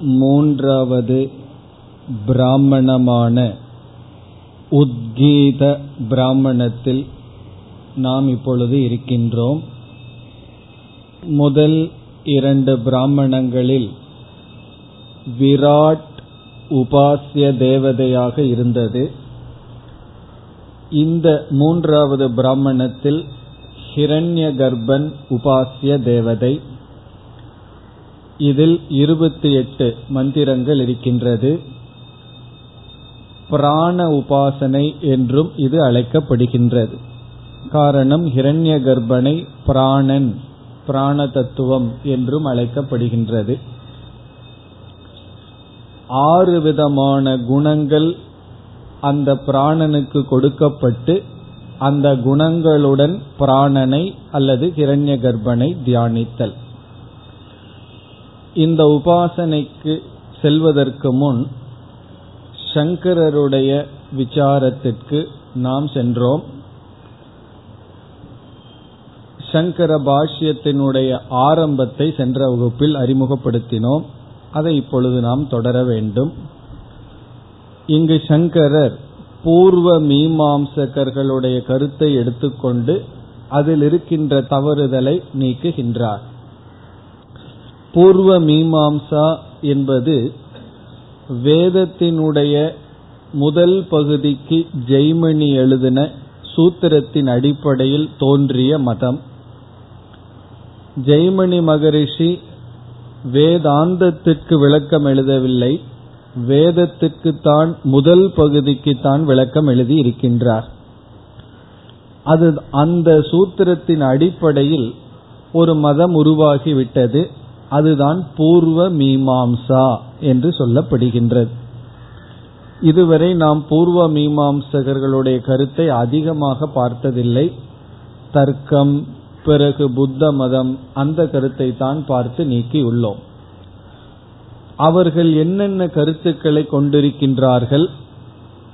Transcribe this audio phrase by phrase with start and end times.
[0.00, 1.30] மூன்றாவது
[2.26, 3.54] பிராமணமான
[4.70, 5.78] உத்கீத
[6.08, 7.06] பிராமணத்தில்
[7.96, 9.60] நாம் இப்பொழுது இருக்கின்றோம்.
[11.22, 11.90] முதல்
[12.24, 13.90] இரண்டு பிராமணங்களில்
[15.40, 16.08] விராட்
[16.70, 19.10] உபாசிய தேவதையாக இருந்தது.
[20.90, 23.24] இந்த மூன்றாவது பிராமணத்தில்
[23.94, 26.60] ஹிரண்ய கர்ப்பன் உபாசிய தேவதை.
[28.40, 31.60] இதில் இருபத்தி எட்டு மந்திரங்கள் இருக்கின்றது.
[33.50, 36.96] பிராண உபாசனை என்றும் இது அழைக்கப்படுகின்றது.
[37.70, 40.40] காரணம் ஹிரண்ய கர்ப்பனை பிராணன்
[40.86, 43.58] பிராண தத்துவம் என்றும் அழைக்கப்படுகின்றது.
[46.08, 48.16] ஆறு விதமான குணங்கள்
[49.00, 51.22] அந்த பிராணனுக்கு கொடுக்கப்பட்டு
[51.78, 56.52] அந்த குணங்களுடன் பிராணனை அல்லது ஹிரண்ய கர்ப்பனை தியானித்தல்.
[58.54, 59.98] இந்த உபாசனைக்கு
[60.42, 61.46] செல்வதற்கு முன்
[62.74, 66.42] சங்கரருடைய விசாரத்திற்கு நாம் சென்றோம்.
[69.52, 74.04] சங்கர பாஷ்யத்தினுடைய ஆரம்பத்தை சென்ற வகுப்பில் அறிமுகப்படுத்தினோம்.
[74.52, 76.32] அதை இப்பொழுது நாம் தொடர வேண்டும்.
[77.86, 78.98] இங்கு சங்கரர்
[79.42, 83.04] பூர்வ மீமாம்சகர்களுடைய கருத்தை எடுத்துக்கொண்டு
[83.48, 86.20] அதில் இருக்கின்ற தவறுதலை நீக்குகின்றார்.
[87.92, 90.32] பூர்வ மீமாம்சா என்பது
[91.44, 92.54] வேதத்தினுடைய
[93.32, 96.10] முதல் பகுதிக்கு ஜெய்மணி எழுதின
[96.52, 99.18] சூத்திரத்தின் அடிப்படையில் தோன்றிய மதம்.
[101.06, 102.40] ஜெய்மணி மகரிஷி
[103.32, 105.80] வேதாந்தத்திற்கு விளக்கம் எழுதவில்லை.
[106.46, 110.66] வேதத்திற்கு தான் முதல் பகுதிக்கு தான் விளக்கம் எழுதி இருக்கின்றார்.
[112.24, 114.94] அது அந்த சூத்திரத்தின் அடிப்படையில்
[115.52, 117.22] ஒரு மதம் உருவாகிவிட்டது.
[117.70, 119.86] அதுதான் பூர்வ மீமாம்சா
[120.20, 121.52] என்று சொல்லப்படுகின்றது.
[122.80, 127.46] இதுவரை நாம் பூர்வ மீமாம்சகர்களுடைய கருத்தை அதிகமாக பார்த்ததில்லை.
[128.32, 128.94] தர்க்கம்
[129.44, 133.20] பிறகு புத்த மதம் அந்த கருத்தை தான் பார்த்து நீக்கியுள்ளோம்.
[134.86, 137.86] அவர்கள் என்னென்ன கருத்துக்களை கொண்டிருக்கின்றார்கள்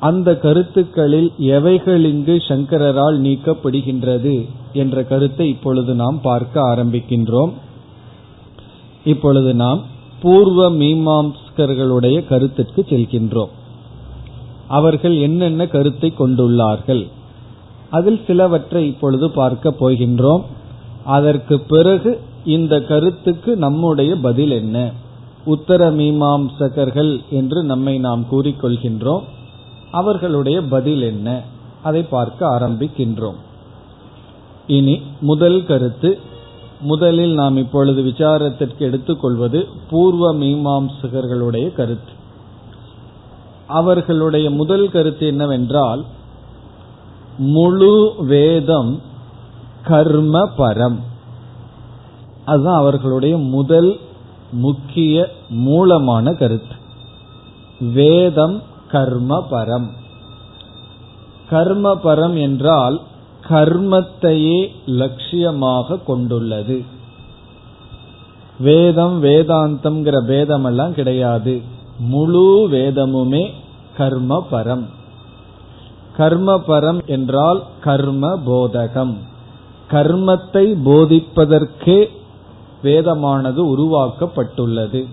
[0.01, 4.35] அந்த கருத்துக்களில் எவைகள் இங்கு சங்கரரால் நீக்கப்படுகின்றது
[4.73, 7.53] என்ற கருத்தை இப்பொழுது நாம் பார்க்க ஆரம்பிக்கின்றோம்.
[9.07, 9.81] இப்பொழுது நாம்
[10.21, 13.53] பூர்வ மீமாம்ஸ்கர்களுடைய கருத்திற்கு செல்கின்றோம்.
[14.69, 17.03] அவர்கள் என்னென்ன கருத்தை கொண்டுள்ளார்கள்?
[17.91, 20.45] அதில் சிலவற்றை இப்பொழுது பார்க்க போகின்றோம்.
[21.05, 24.93] அதற்கு பிறகு இந்த கருத்துக்கு நம்முடைய பதில் என்ன?
[25.45, 29.25] உத்தர மீமாம்சகர்கள் என்று நம்மை நாம் கூறிக்கொள்கின்றோம்.
[29.91, 31.43] அவர்களுடைய பதில் என்ன?
[31.83, 33.39] அதை பார்க்க ஆரம்பிக்கின்றோம்.
[34.67, 36.11] இனி முதல் கருத்து
[36.81, 42.13] முதலில் நாம் இப்பொழுது விசாரத்திற்கு எடுத்துக்கொள்வது பூர்வ மீமாம்சகர்களுடைய கருத்து.
[43.67, 46.05] அவர்களுடைய முதல் கருத்து என்னவென்றால்
[47.39, 49.01] முழு வேதம்
[49.85, 50.99] கர்ம பரம்.
[52.45, 53.99] அதுதான் அவர்களுடைய முதல்
[54.53, 56.75] முக்கிய மூலமான கருத்து.
[57.81, 59.87] வேதம் கர்ம பரம்.
[61.51, 63.01] கர்ம பரம் என்றால்
[63.49, 66.85] கர்மத்தையே லட்சியமாக கொண்டுள்ளது.
[68.59, 71.63] வேதம் வேதாந்தம்ங்கிற பேதம் எல்லாம் கிடையாது.
[71.99, 73.51] முழு வேதமுமே
[73.97, 74.85] கர்ம பரம்
[76.17, 79.15] கர்ம பரம் என்றால் கர்ம போதகம்
[79.91, 82.09] கர்மத்தை போதிப்பதற்கே
[82.83, 85.07] வேதமானது உருவாக்கப்பட்டுள்ளது.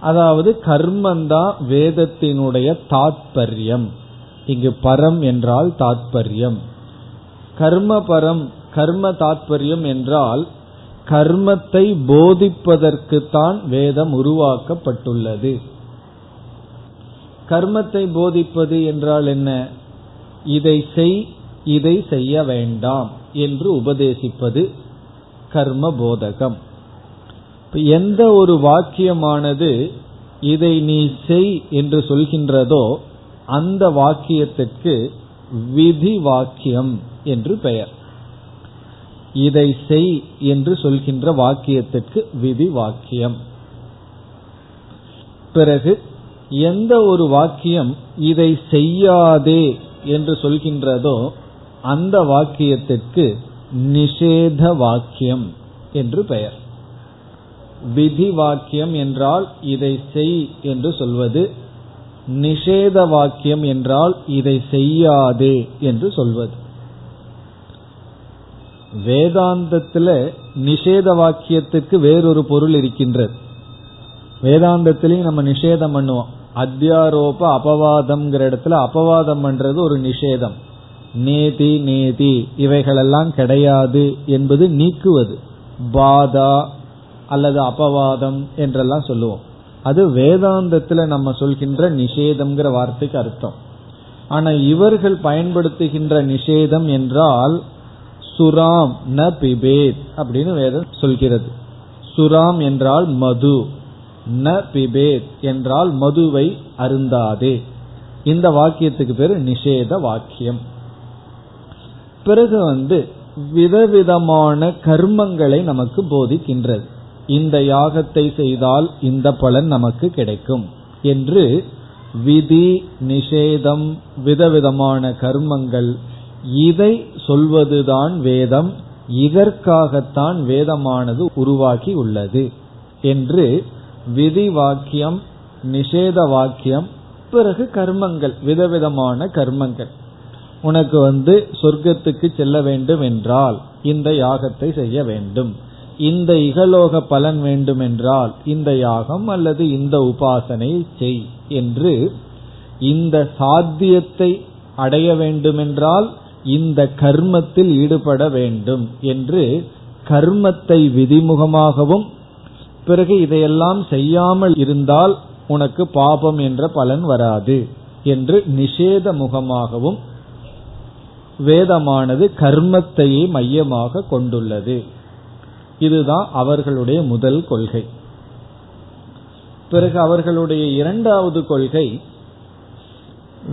[0.00, 3.88] அதாவது கர்மந்தான் வேதத்தினுடைய தாத்பரியம்.
[4.48, 6.58] இங்கு பரம் என்றால் தாத்பரியம்.
[7.58, 8.42] கர்ம பரம்
[8.74, 10.42] கர்ம தாத்பரியம் என்றால்
[11.08, 15.52] கர்மத்தை போதிப்பதற்குத்தான் வேதம் உருவாக்கப்பட்டுள்ளது.
[17.48, 19.50] கர்மத்தை போதிப்பது என்றால் என்ன?
[20.56, 21.18] இதை செய்
[21.64, 23.08] இதை செய்ய வேண்டாம்
[23.44, 24.62] என்று உபதேசிப்பது
[25.52, 26.56] கர்ம போதகம்.
[27.96, 29.70] எந்த ஒரு வாக்கியமானது
[30.52, 32.84] இதை நீ செய் என்று சொல்கின்றதோ
[33.48, 34.94] அந்த வாக்கியத்திற்கு
[35.74, 36.92] விதி வாக்கியம்
[37.24, 37.92] என்று பெயர்.
[39.38, 43.36] இதை செய் என்று சொல்கின்ற வாக்கியத்திற்கு விதி வாக்கியம்
[45.52, 45.92] பிறகு
[46.70, 47.90] எந்த ஒரு வாக்கியம்
[48.30, 49.64] இதை செய்யாதே
[50.04, 51.16] என்று சொல்கின்றதோ
[51.82, 53.26] அந்த வாக்கியத்திற்கு
[53.92, 55.46] நிஷேத வாக்கியம்
[55.92, 56.56] என்று பெயர்.
[57.94, 61.42] விதி வாக்கியம் என்றால் இதை செய் என்று சொல்வது
[62.32, 66.66] நிஷேத வாக்கியம் என்றால் இதை செய்யாதே என்று சொல்வது.
[69.06, 70.32] வேதாந்தத்தில்
[70.64, 73.32] நிஷேத வாக்கியத்துக்கு வேறொரு பொருள் இருக்கின்றது.
[74.42, 76.26] வேதாந்தத்திலையும் நம்ம நிஷேதம் பண்ணுவோம்.
[76.54, 80.52] அத்தியாரோப அபவாதம்ங்கிற இடத்துல அபவாதம் பண்றது ஒரு நிஷேதம்.
[81.14, 85.38] நேதி நேதி இவைகளெல்லாம் கிடையாது என்பது நீக்குவது.
[85.92, 86.66] பாதா
[87.26, 89.46] அல்லது அபவாதம் என்றெல்லாம் சொல்லுவோம்.
[89.82, 93.54] அது வேதாந்தத்துல நம்ம சொல்கின்ற நிஷேதம்ங்கிற வார்த்தைக்கு அர்த்தம்.
[94.28, 97.62] ஆனா இவர்கள் பயன்படுத்துகின்ற நிஷேதம் என்றால்
[98.38, 101.46] சுராம் ந பிபேத் அப்படின்னு வேதம் சொல்கிறது.
[102.16, 103.66] சுராம் என்றால் மது
[104.42, 107.62] ந பிபேத் என்றால் மதுவை அருந்தாதே.
[108.24, 110.58] இந்த வாக்கியத்துக்கு பேரு நிஷேத வாக்கியம்.
[112.24, 113.08] பிறகு வந்து
[113.52, 116.84] விதவிதமான கர்மங்களை நமக்கு போதிக்கின்றது.
[117.28, 120.64] இந்த யாகத்தை செய்தால் இந்த பலன் நமக்கு கிடைக்கும்
[121.02, 121.44] என்று
[122.24, 122.68] விதி
[123.08, 123.86] நிஷேதம்
[124.24, 125.90] விதவிதமான கர்மங்கள்
[126.66, 126.92] இதை
[127.26, 128.70] சொல்வதுதான் வேதம்
[129.08, 132.44] இதற்காகத்தான் வேதமானது உருவாகி உள்ளது
[133.02, 133.46] என்று
[134.14, 135.18] விதி வாக்கியம்
[135.72, 136.86] நிஷேத வாக்கியம்
[137.30, 139.90] பிறகு கர்மங்கள் விதவிதமான கர்மங்கள்.
[140.62, 145.50] உனக்கு வந்து சொர்க்கத்துக்கு செல்ல வேண்டும் என்றால் இந்த யாகத்தை செய்ய வேண்டும்.
[145.98, 152.12] இந்த இகலோக பலன் வேண்டுமென்றால் இந்த யாகம் அல்லது இந்த உபாசனை செய் என்று
[152.78, 154.40] இந்த சாத்தியத்தை
[154.76, 156.10] அடைய வேண்டுமென்றால்
[156.42, 159.68] இந்த கர்மத்தில் ஈடுபட வேண்டும் என்று
[160.08, 162.06] கர்மத்தை விதிமுகமாகவும்
[162.84, 167.68] பிறகு இதையெல்லாம் செய்யாமல் இருந்தால் உனக்கு பாபம் என்ற பலன் வராது
[168.04, 169.98] என்று நிஷேத முகமாகவும்
[171.38, 174.84] வேதமானது கர்மத்தையே மையமாக கொண்டுள்ளது.
[175.78, 177.86] இதுதான் அவர்களுடைய முதல் கொள்கை.
[179.70, 182.00] பிறகு அவர்களுடைய இரண்டாவது கொள்கை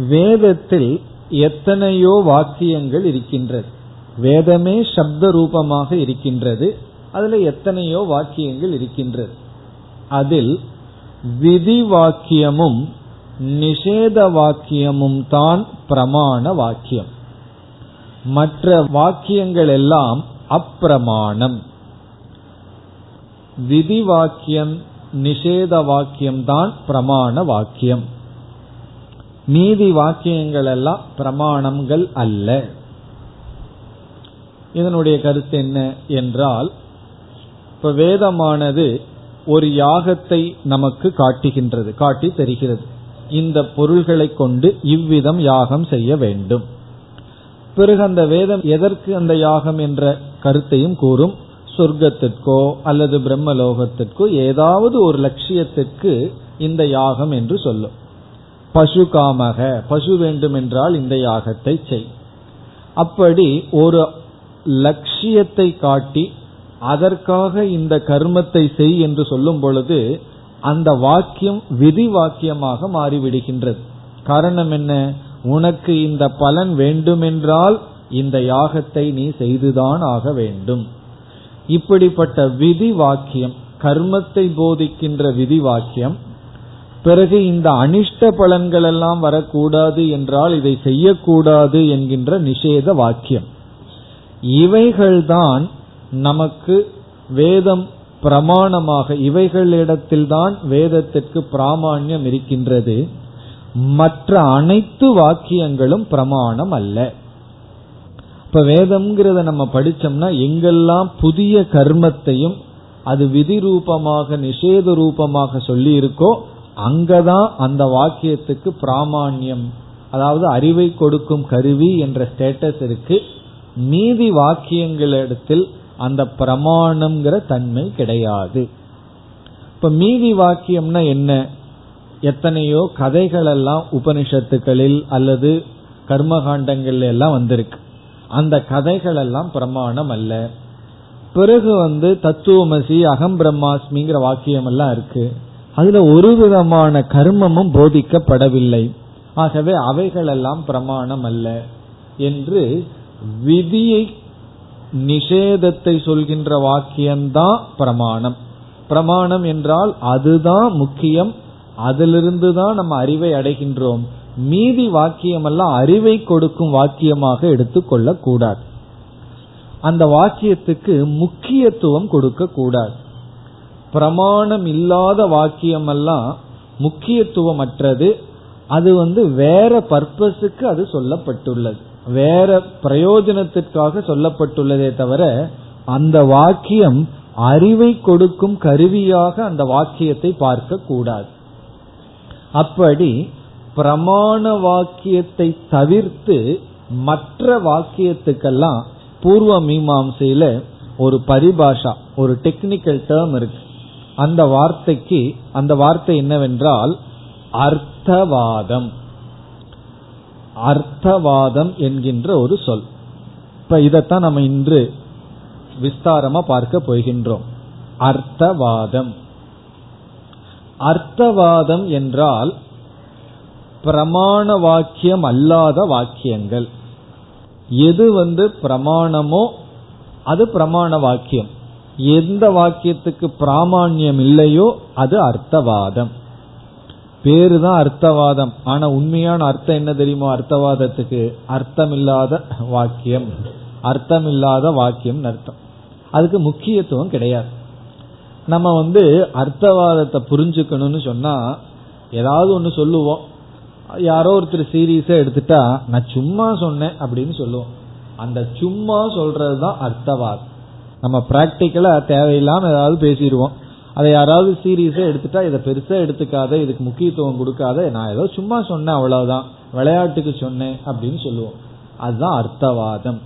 [0.07, 3.65] வேதத்தில் எத்தனையோ வாக்கியங்கள் இருக்கின்றது.
[4.17, 6.77] வேதமே சப்த ரூபமாக இருக்கின்றது.
[7.11, 9.33] அதுல எத்தனையோ வாக்கியங்கள் இருக்கின்றது.
[10.09, 10.59] அதில்
[11.39, 12.89] விதி வாக்கியமும்
[13.43, 17.11] நிஷேத வாக்கியமும் தான் பிரமாண வாக்கியம்.
[18.25, 21.61] மற்ற வாக்கியங்கள் எல்லாம் அப்பிரமாணம்.
[23.57, 24.81] விதி வாக்கியம்
[25.13, 28.03] நிஷேத வாக்கியம் தான் பிரமாண வாக்கியம்.
[29.45, 32.69] மீதி வாக்கியங்கள் எல்லாம் பிரமாணங்கள் அல்ல.
[34.73, 36.71] இதனுடைய கருத்து என்ன என்றால்
[37.71, 39.01] இப்ப வேதமானது
[39.45, 42.81] ஒரு யாகத்தை நமக்கு காட்டுகின்றது காட்டி தெரிகிறது.
[43.29, 46.63] இந்த பொருள்களை கொண்டு இவ்விதம் யாகம் செய்ய வேண்டும்.
[47.75, 51.33] பிறகு அந்த வேதம் எதற்கு அந்த யாகம் என்ற கருத்தையும் கூறும்.
[51.77, 57.95] சொர்க்கத்திற்கோ அல்லது பிரம்மலோகத்திற்கோ ஏதாவது ஒரு லட்சியத்திற்கு இந்த யாகம் என்று சொல்லும்.
[58.73, 62.07] பசு காமக பசு வேண்டுமென்றால் இந்த யாகத்தை செய்.
[62.93, 64.07] அப்படி ஒரு
[64.65, 66.31] லட்சியத்தை காட்டி
[66.79, 70.21] அதற்காக இந்த கர்மத்தை செய் என்று சொல்லும் பொழுது
[70.61, 73.79] அந்த வாக்கியம் விதி வாக்கியமாக மாறிவிடுகின்றது.
[74.23, 75.13] காரணம் என்ன?
[75.43, 80.83] உனக்கு இந்த பலன் வேண்டுமென்றால் இந்த யாகத்தை நீ செய்துதான் ஆக வேண்டும்.
[81.67, 86.23] இப்படிப்பட்ட விதி வாக்கியம் கர்மத்தை போதிக்கின்ற விதி வாக்கியம்
[87.03, 93.43] பிறகு இந்த அனிஷ்ட பலன்கள் எல்லாம் வரக்கூடாது என்றால் இதை செய்யக்கூடாது என்கின்ற நிஷேத வாக்கியம்.
[94.41, 95.69] இவைகள்தான்
[96.11, 96.91] நமக்கு
[97.29, 97.87] வேதம்
[98.23, 103.07] பிரமாணமாக இவைகளிடத்தில்தான் வேதத்திற்கு பிராமான்யம் இருக்கின்றது.
[103.73, 107.13] மற்ற அனைத்து வாக்கியங்களும் பிரமாணம் அல்ல.
[108.55, 112.53] இப்ப வேதம்ங்கிறத நம்ம படிச்சோம்னா எங்கெல்லாம் புதிய கர்மத்தையும்
[113.03, 116.29] அது விதி ரூபமாக நிஷேத ரூபமாக சொல்லி இருக்கோ
[116.77, 119.65] அங்கதான் அந்த வாக்கியத்துக்கு பிராமான்யம்
[120.11, 123.21] அதாவது அறிவை கொடுக்கும் கருவி என்ற ஸ்டேட்டஸ் இருக்கு.
[123.75, 125.65] மீதி வாக்கியங்களிடத்தில்
[125.97, 128.69] அந்த பிரமாணம்ங்கிற தன்மை கிடையாது.
[129.75, 131.47] இப்ப மீதி வாக்கியம்னா என்ன?
[132.21, 135.63] எத்தனையோ கதைகள் எல்லாம் உபனிஷத்துக்களில் அல்லது
[136.07, 137.83] கர்மகாண்டங்கள் எல்லாம் வந்திருக்கு.
[138.27, 140.49] அந்த கதைகள் எல்லாம் பிரமாணம் அல்ல.
[141.33, 145.33] பிறகு வந்து தத்துவமசி அகம் பிரம்மாஸ்மிங்கிற வாக்கியம் எல்லாம் இருக்கு.
[145.75, 148.91] அதுல ஒரு விதமான கர்மமும் போதிக்கப்படவில்லை.
[149.33, 151.61] ஆகவே அவைகள் எல்லாம் பிரமாணம் அல்ல
[152.17, 152.87] என்று
[153.43, 154.15] விதியை
[155.07, 158.35] நிஷேதத்தை சொல்கின்ற வாக்கியம்தான் பிரமாணம்.
[158.87, 161.33] பிரமாணம் என்றால் அதுதான் முக்கியம்.
[161.75, 163.99] அதிலிருந்து தான் நம்ம அறிவை அடைகின்றோம்.
[164.35, 168.63] மீதி வாக்கியம் எல்லாம் அறிவை கொடுக்கும் வாக்கியமாக எடுத்துக்கொள்ள கூடாது
[169.81, 172.93] அந்த வாக்கியத்துக்கு முக்கியத்துவம் கொடுக்க கூடாது
[173.91, 176.37] பிரமாணம் இல்லாத வாக்கியம் எல்லாம்
[176.79, 178.09] முக்கியத்துவமற்றது.
[178.67, 181.77] அது வந்து வேற பர்பஸுக்கு அது சொல்லப்பட்டுள்ளது.
[182.07, 185.49] வேற பிரயோஜனத்திற்காக சொல்லப்பட்டுள்ளதே தவிர
[185.85, 191.27] அந்த வாக்கியம் அறிவை கொடுக்கும் கருவியாக அந்த வாக்கியத்தை பார்க்க கூடாது
[192.51, 193.29] அப்படி
[193.75, 198.83] பிரமாண வாக்கியத்தை தவிர்த்து மற்ற வாக்கியத்துக்கெல்லாம்
[199.21, 200.63] பூர்வ மீமாசையில
[200.97, 203.57] ஒரு பரிபாஷா ஒரு டெக்னிக்கல் டேர்ம் இருக்கு.
[204.15, 206.97] அந்த வார்த்தைக்கு அந்த வார்த்தை என்னவென்றால்
[207.53, 208.91] அர்த்தவாதம்.
[210.65, 212.83] அர்த்தவாதம் என்கின்ற ஒரு சொல்.
[213.61, 214.93] இப்ப இதைத்தான் நம்ம இன்று
[215.81, 217.45] விஸ்தாரமா பார்க்க போகின்றோம்.
[217.99, 219.13] அர்த்தவாதம்.
[220.79, 222.53] அர்த்தவாதம் என்றால்
[223.85, 226.67] பிரமாண வாக்கியம் அல்லாத வாக்கியங்கள்.
[227.89, 229.43] எது வந்து பிரமாணமோ
[230.23, 231.49] அது பிரமாண வாக்கியம்
[232.19, 236.11] எந்த வாக்கியத்துக்கு பிராமான்யம் இல்லையோ அது அர்த்தவாதம்.
[237.23, 238.51] பேரு தான் அர்த்தவாதம்.
[238.63, 241.21] ஆனா உண்மையான அர்த்தம் என்ன தெரியுமோ அர்த்தவாதத்துக்கு?
[241.49, 243.27] அர்த்தமில்லாத வாக்கியம்.
[243.83, 245.59] அர்த்தமில்லாத வாக்கியம் அர்த்தம்.
[246.11, 247.49] அதுக்கு முக்கியத்துவம் கிடையாது.
[248.47, 249.03] நம்ம வந்து
[249.41, 251.35] அர்த்தவாதத்தை புரிஞ்சுக்கணும்னு சொன்னா
[252.11, 253.23] ஏதாவது ஒன்று சொல்லுவோம்.
[253.99, 257.83] யாரோ ஒருத்தர் சீரியஸா எடுத்துட்டா நான் சும்மா சொன்னேன் அப்படின்னு சொல்லுவோம்.
[258.15, 260.53] அந்த சும்மா சொல்றதுதான் தான் அர்த்தவாதம்.
[261.01, 263.51] நம்ம பிராக்டிக்கலா தேவையில்லாம ஏதாவது பேசிடுவோம்.
[263.93, 269.43] அதை யாராவது சீரியஸா எடுத்துட்டா இதை பெருசா எடுத்துக்காத இதுக்கு முக்கியத்துவம் கொடுக்காத நான் ஏதோ சும்மா சொன்னேன் அவ்வளவுதான்.
[269.73, 271.53] விளையாட்டுக்கு சொன்னேன் அப்படின்னு சொல்லுவோம்.
[271.97, 273.17] அதுதான் அர்த்தவாதம்.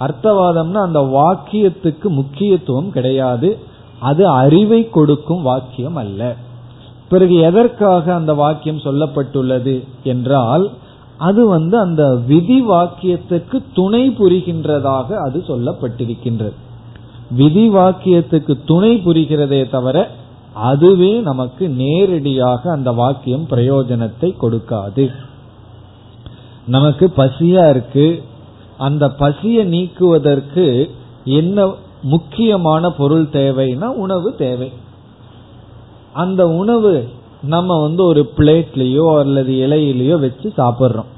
[0.00, 3.58] அர்த்தவாதம்னா அந்த வாக்கியத்துக்கு முக்கியத்துவம் கிடையாது.
[3.98, 6.34] அது அறிவை கொடுக்கும் வாக்கியம் அல்ல.
[7.12, 10.64] பிறகு எதற்காக அந்த வாக்கியம் சொல்லப்பட்டுள்ளது என்றால்
[11.18, 16.56] அது வந்து அந்த விதி வாக்கியத்துக்கு துணை புரிகின்றதாக அது சொல்லப்பட்டிருக்கின்றது.
[17.30, 20.10] விதி வாக்கியத்துக்கு துணை புரிகிறதே தவிர
[20.54, 25.04] அதுவே நமக்கு நேரடியாக அந்த வாக்கியம் பிரயோஜனத்தை கொடுக்காது.
[26.66, 28.06] நமக்கு பசியா இருக்கு.
[28.78, 30.66] அந்த பசியை நீக்குவதற்கு
[31.24, 31.70] என்ன
[32.02, 34.72] முக்கியமான பொருள் தேவைன்னா உணவு தேவை.
[36.12, 37.08] அந்த உணவு
[37.42, 41.10] நம்ம வந்து ஒரு பிளேட்லயோ அல்லது இலையிலயோ வச்சு சாப்பிட்றோம்.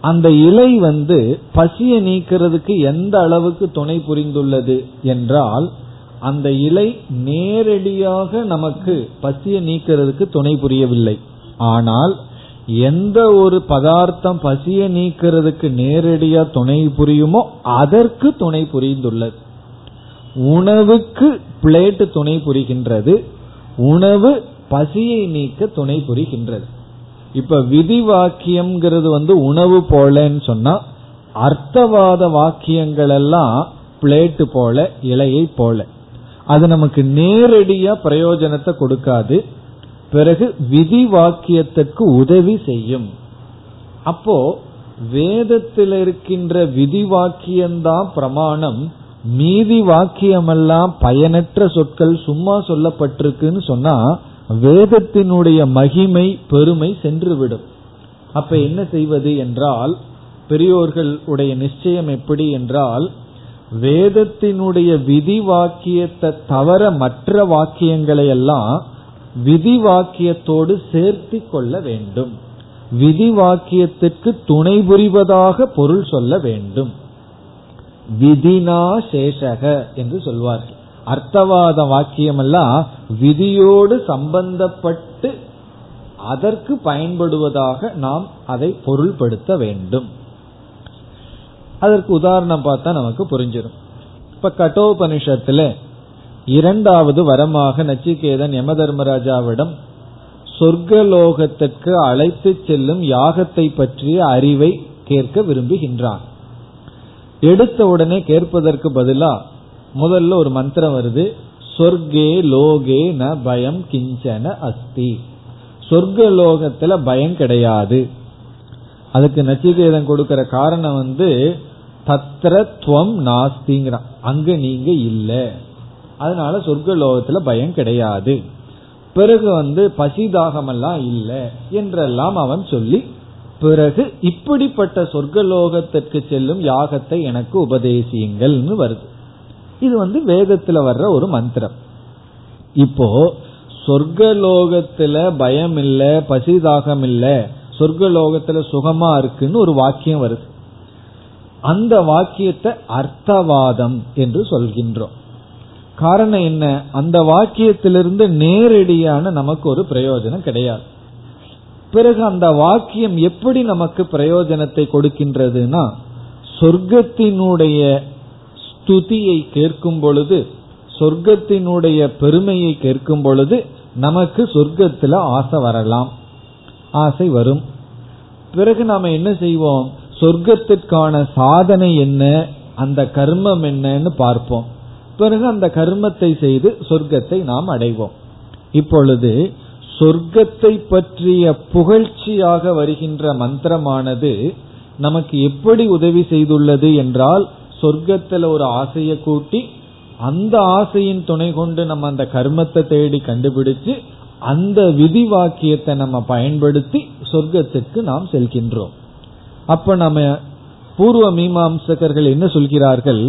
[0.00, 5.70] அந்த இலை வந்து பசியை நீக்கிறதுக்கு எந்த அளவுக்கு துணை புரிந்துள்ளது என்றால்
[6.20, 11.18] அந்த இலை நேரடியாக நமக்கு பசியை நீக்கிறதுக்கு துணை புரியவில்லை.
[11.56, 12.14] ஆனால்
[12.66, 19.36] எந்த ஒரு பதார்த்தம் பசியை நீக்கிறதுக்கு நேரடியா துணை புரியுமோ அதற்கு துணை புரிந்துள்ளது.
[20.34, 23.24] உணவுக்கு பிளேட்டு துணை புரிகின்றது.
[23.78, 26.64] உணவு பசியை நீக்க துணை புரிகின்றது.
[27.32, 30.84] இப்ப விதி வாக்கியம்ங்கிறது வந்து உணவு போலன்னு சொன்னா
[31.34, 35.86] அர்த்தவாத வாக்கியங்கள் எல்லாம் பிளேட்டு போல இலையை போல.
[36.46, 39.44] அது நமக்கு நேரடியா பிரயோஜனத்தை கொடுக்காது.
[40.10, 43.10] பிறகு விதி வாக்கியத்திற்கு உதவி செய்யும்.
[44.04, 44.60] அப்போ
[45.10, 48.92] வேதத்தில் இருக்கின்ற விதி வாக்கியம்தான் பிரமாணம்.
[49.24, 54.18] மீதி வாக்கியமெல்லாம் பயனற்ற சொற்கள் சும்மா சொல்லப்பட்டிருக்குன்னு சொன்னா
[54.62, 57.64] வேதத்தினுடைய மகிமை பெருமை சென்றுவிடும்.
[58.32, 59.96] அப்ப என்ன செய்வது என்றால்
[60.48, 63.10] பெரியோர்கள் உடைய நிச்சயம் எப்படி என்றால்
[63.80, 68.86] வேதத்தினுடைய விதி வாக்கியத்தை தவிர மற்ற வாக்கியங்களை எல்லாம்
[69.44, 72.32] விதி வாக்கியத்தோடு சேர்த்தி கொள்ள வேண்டும்.
[72.90, 77.06] விதி வாக்கியத்திற்கு துணை புரிவதாக பொருள் சொல்ல வேண்டும்.
[78.20, 80.76] விதினா சேஷக என்று சொல்வார்கள்.
[81.06, 82.86] அர்த்தவாத வாக்கியமெல்லாம்
[83.22, 85.30] விதியோடு சம்பந்தப்பட்டு
[86.16, 90.08] அதற்கு பயன்படுவதாக நாம் அதை பொருள்படுத்த வேண்டும்.
[91.80, 93.76] அதற்கு உதாரணம் பார்த்தா நமக்கு புரிஞ்சிடும்
[94.32, 95.74] இப்ப கட்டோபனிஷத்துல
[96.44, 99.72] இரண்டாவது வரமாக நச்சிகேதன் யம தர்மராஜாவிடம்
[100.58, 104.70] சொர்க்கலோகத்திற்கு அழைத்து செல்லும் யாகத்தை பற்றிய அறிவை
[105.04, 106.24] கேட்க விரும்புகின்றான்.
[107.40, 109.40] எடுத்த உடனே கேட்பதற்கு பதிலா
[109.96, 111.32] முதல்ல ஒரு மந்திரம் வருது
[111.76, 115.20] சொர்க்கே லோகே ந பயம் கிஞ்சன அஸ்தி.
[115.90, 118.08] சொர்க்க லோகத்துல பயம் கிடையாது.
[119.12, 121.56] அதுக்கு நச்சிகேதம் கொடுக்கிற காரணம் வந்து
[122.06, 124.06] தத்திர துவம் நாஸ்திங்கிறான்.
[124.20, 125.52] அங்க நீங்க இல்ல.
[126.18, 128.42] அதனால சொர்க்க லோகத்துல பயம் கிடையாது.
[129.14, 131.40] பிறகு வந்து பசிதாகமெல்லாம் இல்லை
[131.70, 133.04] என்றெல்லாம் அவன் சொல்லி
[133.60, 139.06] பிறகு இப்படிப்பட்ட சொர்க்கலோகத்திற்கு செல்லும் யாகத்தை எனக்கு உபதேசியுங்கள்னு வருது.
[139.80, 141.72] இது வந்து வேதத்துல வர்ற ஒரு மந்திரம்.
[142.74, 143.34] இப்போ
[143.86, 147.48] சொர்க்கலோகத்துல பயம் இல்ல பசிதாகம் இல்ல
[147.78, 150.46] சொர்க்கலோகத்துல சுகமா இருக்குன்னு ஒரு வாக்கியம் வருது.
[151.60, 155.16] அந்த வாக்கியத்தை அர்த்தவாதம் என்று சொல்கின்றோம்.
[155.94, 156.82] காரணம் என்ன?
[156.92, 160.96] அந்த வாக்கியத்திலிருந்து நேரடியான நமக்கு ஒரு பிரயோஜனம் கிடையாது.
[161.90, 165.90] பிறகு அந்த வாக்கியம் எப்படி நமக்கு பிரயோஜனத்தை கொடுக்கின்றதுன்னா
[166.60, 168.02] சொர்க்கத்தினுடைய
[168.64, 170.46] ஸ்துதியை கேட்கும் பொழுது
[170.98, 173.64] சொர்க்கத்தினுடைய பெருமையை கேட்கும் பொழுது
[173.94, 176.12] நமக்கு சொர்க்கத்துல ஆசை வரலாம்.
[176.92, 177.62] ஆசை வரும்.
[178.54, 179.90] பிறகு நாம என்ன செய்வோம்?
[180.20, 182.46] சொர்க்கத்திற்கான சாதனை என்ன?
[182.74, 184.66] அந்த கர்மம் என்னன்னு பார்ப்போம்.
[185.16, 188.10] பிறகு அந்த கர்மத்தை செய்து சொர்க்கத்தை நாம் அடைவோம்.
[188.72, 189.52] இப்பொழுது
[189.98, 194.32] சொர்க்கத்தை பற்றிய புகழ்ச்சியாக வருகின்ற மந்திரமானது
[194.98, 197.44] நமக்கு எப்படி உதவி செய்துள்ளது என்றால்
[197.82, 199.60] சொர்க்கத்தில் ஒரு ஆசையை கூட்டி
[200.20, 203.94] அந்த ஆசையின் துணை கொண்டு நம்ம அந்த கர்மத்தை தேடி கண்டுபிடிச்சு
[204.38, 207.00] அந்த விதி வாக்கியத்தை நம்ம பயன்படுத்தி
[207.32, 208.92] சொர்க்கத்துக்கு நாம் செல்கின்றோம்.
[209.66, 210.20] அப்ப நம்ம
[210.96, 213.24] பூர்வ மீமாம்சகர்கள் என்ன சொல்கிறார்கள்?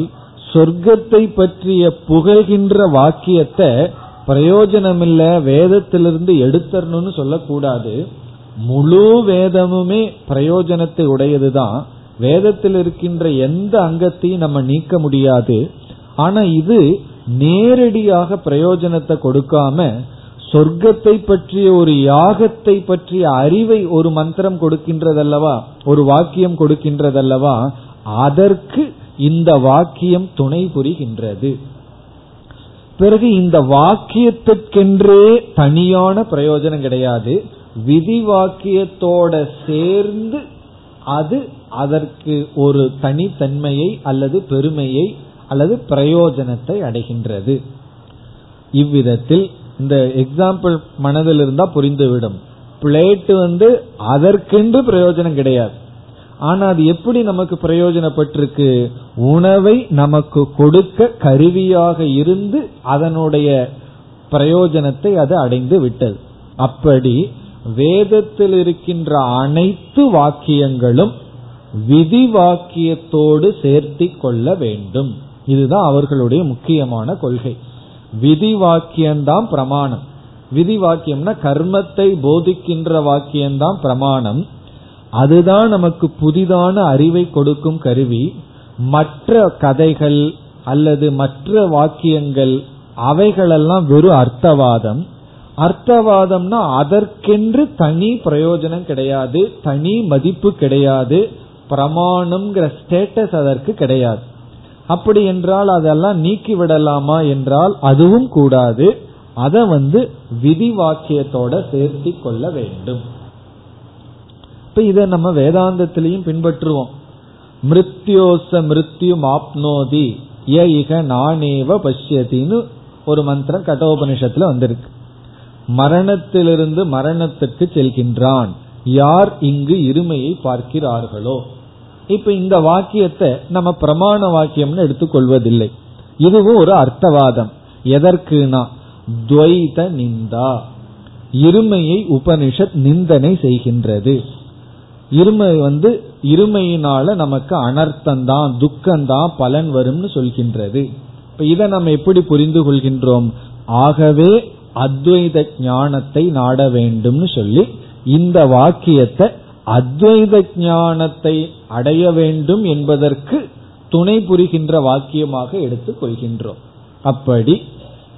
[0.54, 3.72] சொர்க்கத்தை பற்றிய புகழ்கின்ற வாக்கியத்தை
[4.30, 8.08] பிரயோஜனமில்ல வேதத்திலிருந்து எடுத்தரணும்னு சொல்லக்கூடாது.
[8.56, 11.78] முழு வேதமுமே பிரயோஜனத்தை உடையதுதான்.
[12.20, 15.72] வேதத்தில் இருக்கின்ற எந்த அங்கத்தையும் நம்ம நீக்க முடியாது.
[16.16, 19.94] ஆனா இது நேரடியாக பிரயோஜனத்தை கொடுக்காம
[20.52, 25.56] சொர்க்கத்தை பற்றிய ஒரு யாகத்தை பற்றிய அறிவை ஒரு மந்திரம் கொடுக்கின்றதல்லவா?
[25.86, 27.56] ஒரு வாக்கியம் கொடுக்கின்றதல்லவா?
[28.04, 31.52] அதற்கு இந்த வாக்கியம் துணை புரிகின்றது.
[33.00, 35.24] பிறகு இந்த வாக்கியத்துக்கென்றே
[35.56, 37.34] தனியான பிரயோஜனம் கிடையாது.
[37.86, 39.34] விதி வாக்கியத்தோட
[39.68, 40.40] சேர்ந்து
[41.06, 41.38] அது
[41.84, 45.16] அதற்கு ஒரு தனித்தன்மையை அல்லது பெருமையை
[45.48, 47.56] அல்லது பிரயோஜனத்தை அடைகின்றது.
[48.72, 49.46] இவ்விதத்தில்
[49.80, 52.38] இந்த எக்ஸாம்பிள் மனதில் இருந்தா புரிந்துவிடும்.
[52.82, 55.76] பிளேட் வந்து அதற்கென்று பிரயோஜனம் கிடையாது.
[56.40, 58.92] ஆனா அது எப்படி நமக்கு பிரயோஜனப்பட்டிருக்கு?
[59.16, 63.70] உணவை நமக்கு கொடுக்க கருவியாக இருந்து அதனுடைய
[64.32, 66.20] பிரயோஜனத்தை அது அடைந்து விட்டது.
[66.56, 67.30] அப்படி
[67.76, 71.12] வேதத்தில் இருக்கின்ற அனைத்து வாக்கியங்களும்
[71.88, 75.16] விதி வாக்கியத்தோடு சேர்த்தி கொள்ள வேண்டும்.
[75.46, 77.58] இதுதான் அவர்களுடைய முக்கியமான கொள்கை.
[78.20, 80.00] விதி வாக்கியம்தான் பிரமாணம்.
[80.52, 84.46] விதி வாக்கியம்னா கர்மத்தை போதிக்கின்ற வாக்கியம்தான் பிரமாணம்.
[85.12, 88.36] அதுதான் நமக்கு புதிதான அறிவை கொடுக்கும் கருவி.
[88.78, 92.64] மற்ற கதைகள் அல்லது மற்ற வாக்கியங்கள்
[92.96, 95.08] அவைகளெல்லாம் வெறும் அர்த்தவாதம்.
[95.58, 101.30] அர்த்தவாதம்னா அதற்கென்று தனி பிரயோஜனம் கிடையாது தனி மதிப்பு கிடையாது
[101.70, 104.20] பிரமாணம்ங்கிற ஸ்டேட்டஸ் அதற்கு கிடையாது.
[104.88, 109.02] அப்படி என்றால் அதெல்லாம் நீக்கி விடலாமா என்றால் அதுவும் கூடாது.
[109.34, 113.18] அதை வந்து விதி வாக்கியத்தோட சேர்த்தி கொள்ள வேண்டும்.
[114.80, 116.90] இப்ப இதை நம்ம வேதாந்தத்திலையும் பின்பற்றுவோம்.
[117.70, 122.64] மிருத்யோச மிருத்யு ஆப்னோதி ய இக நானேவ பஷ்யத்தின்னு
[123.06, 124.90] ஒரு மந்திரம் கட்டோபனிஷத்துல வந்திருக்கு.
[125.68, 128.48] மரணத்திலிருந்து மரணத்துக்கு செல்கின்றான்.
[128.84, 131.40] யார் இங்கு இருமையை பார்க்கிறார்களோ.
[132.08, 135.72] இப்ப இந்த வாக்கியத்தை நம்ம பிரமாண வாக்கியம்னு எடுத்துக்கொள்வதில்லை.
[136.18, 137.50] இதுவும் ஒரு அர்த்தவாதம்.
[137.86, 138.68] எதற்குனா
[139.28, 140.60] துவைத நிந்தா.
[141.34, 144.24] இருமையை உபனிஷத் நிந்தனை செய்கின்றது.
[145.12, 145.90] இருமை வந்து
[146.24, 150.84] இருமையினால நமக்கு அனர்த்தம்தான் துக்கம்தான் பலன் வரும்னு சொல்கின்றது.
[151.32, 153.28] இப்ப இதை நம்ம எப்படி புரிந்து கொள்கின்றோம்?
[153.66, 157.64] ஆகவே அத்வைத ஞானத்தை நாட வேண்டும்னு சொல்லி
[158.06, 159.28] இந்த வாக்கியத்தை
[159.66, 163.50] அத்வைத ஞானத்தை அடைய வேண்டும் என்பதற்கு
[163.90, 166.62] துணை புரிகின்ற வாக்கியமாக எடுத்துக் கொள்கின்றோம்.
[167.02, 167.62] அப்படி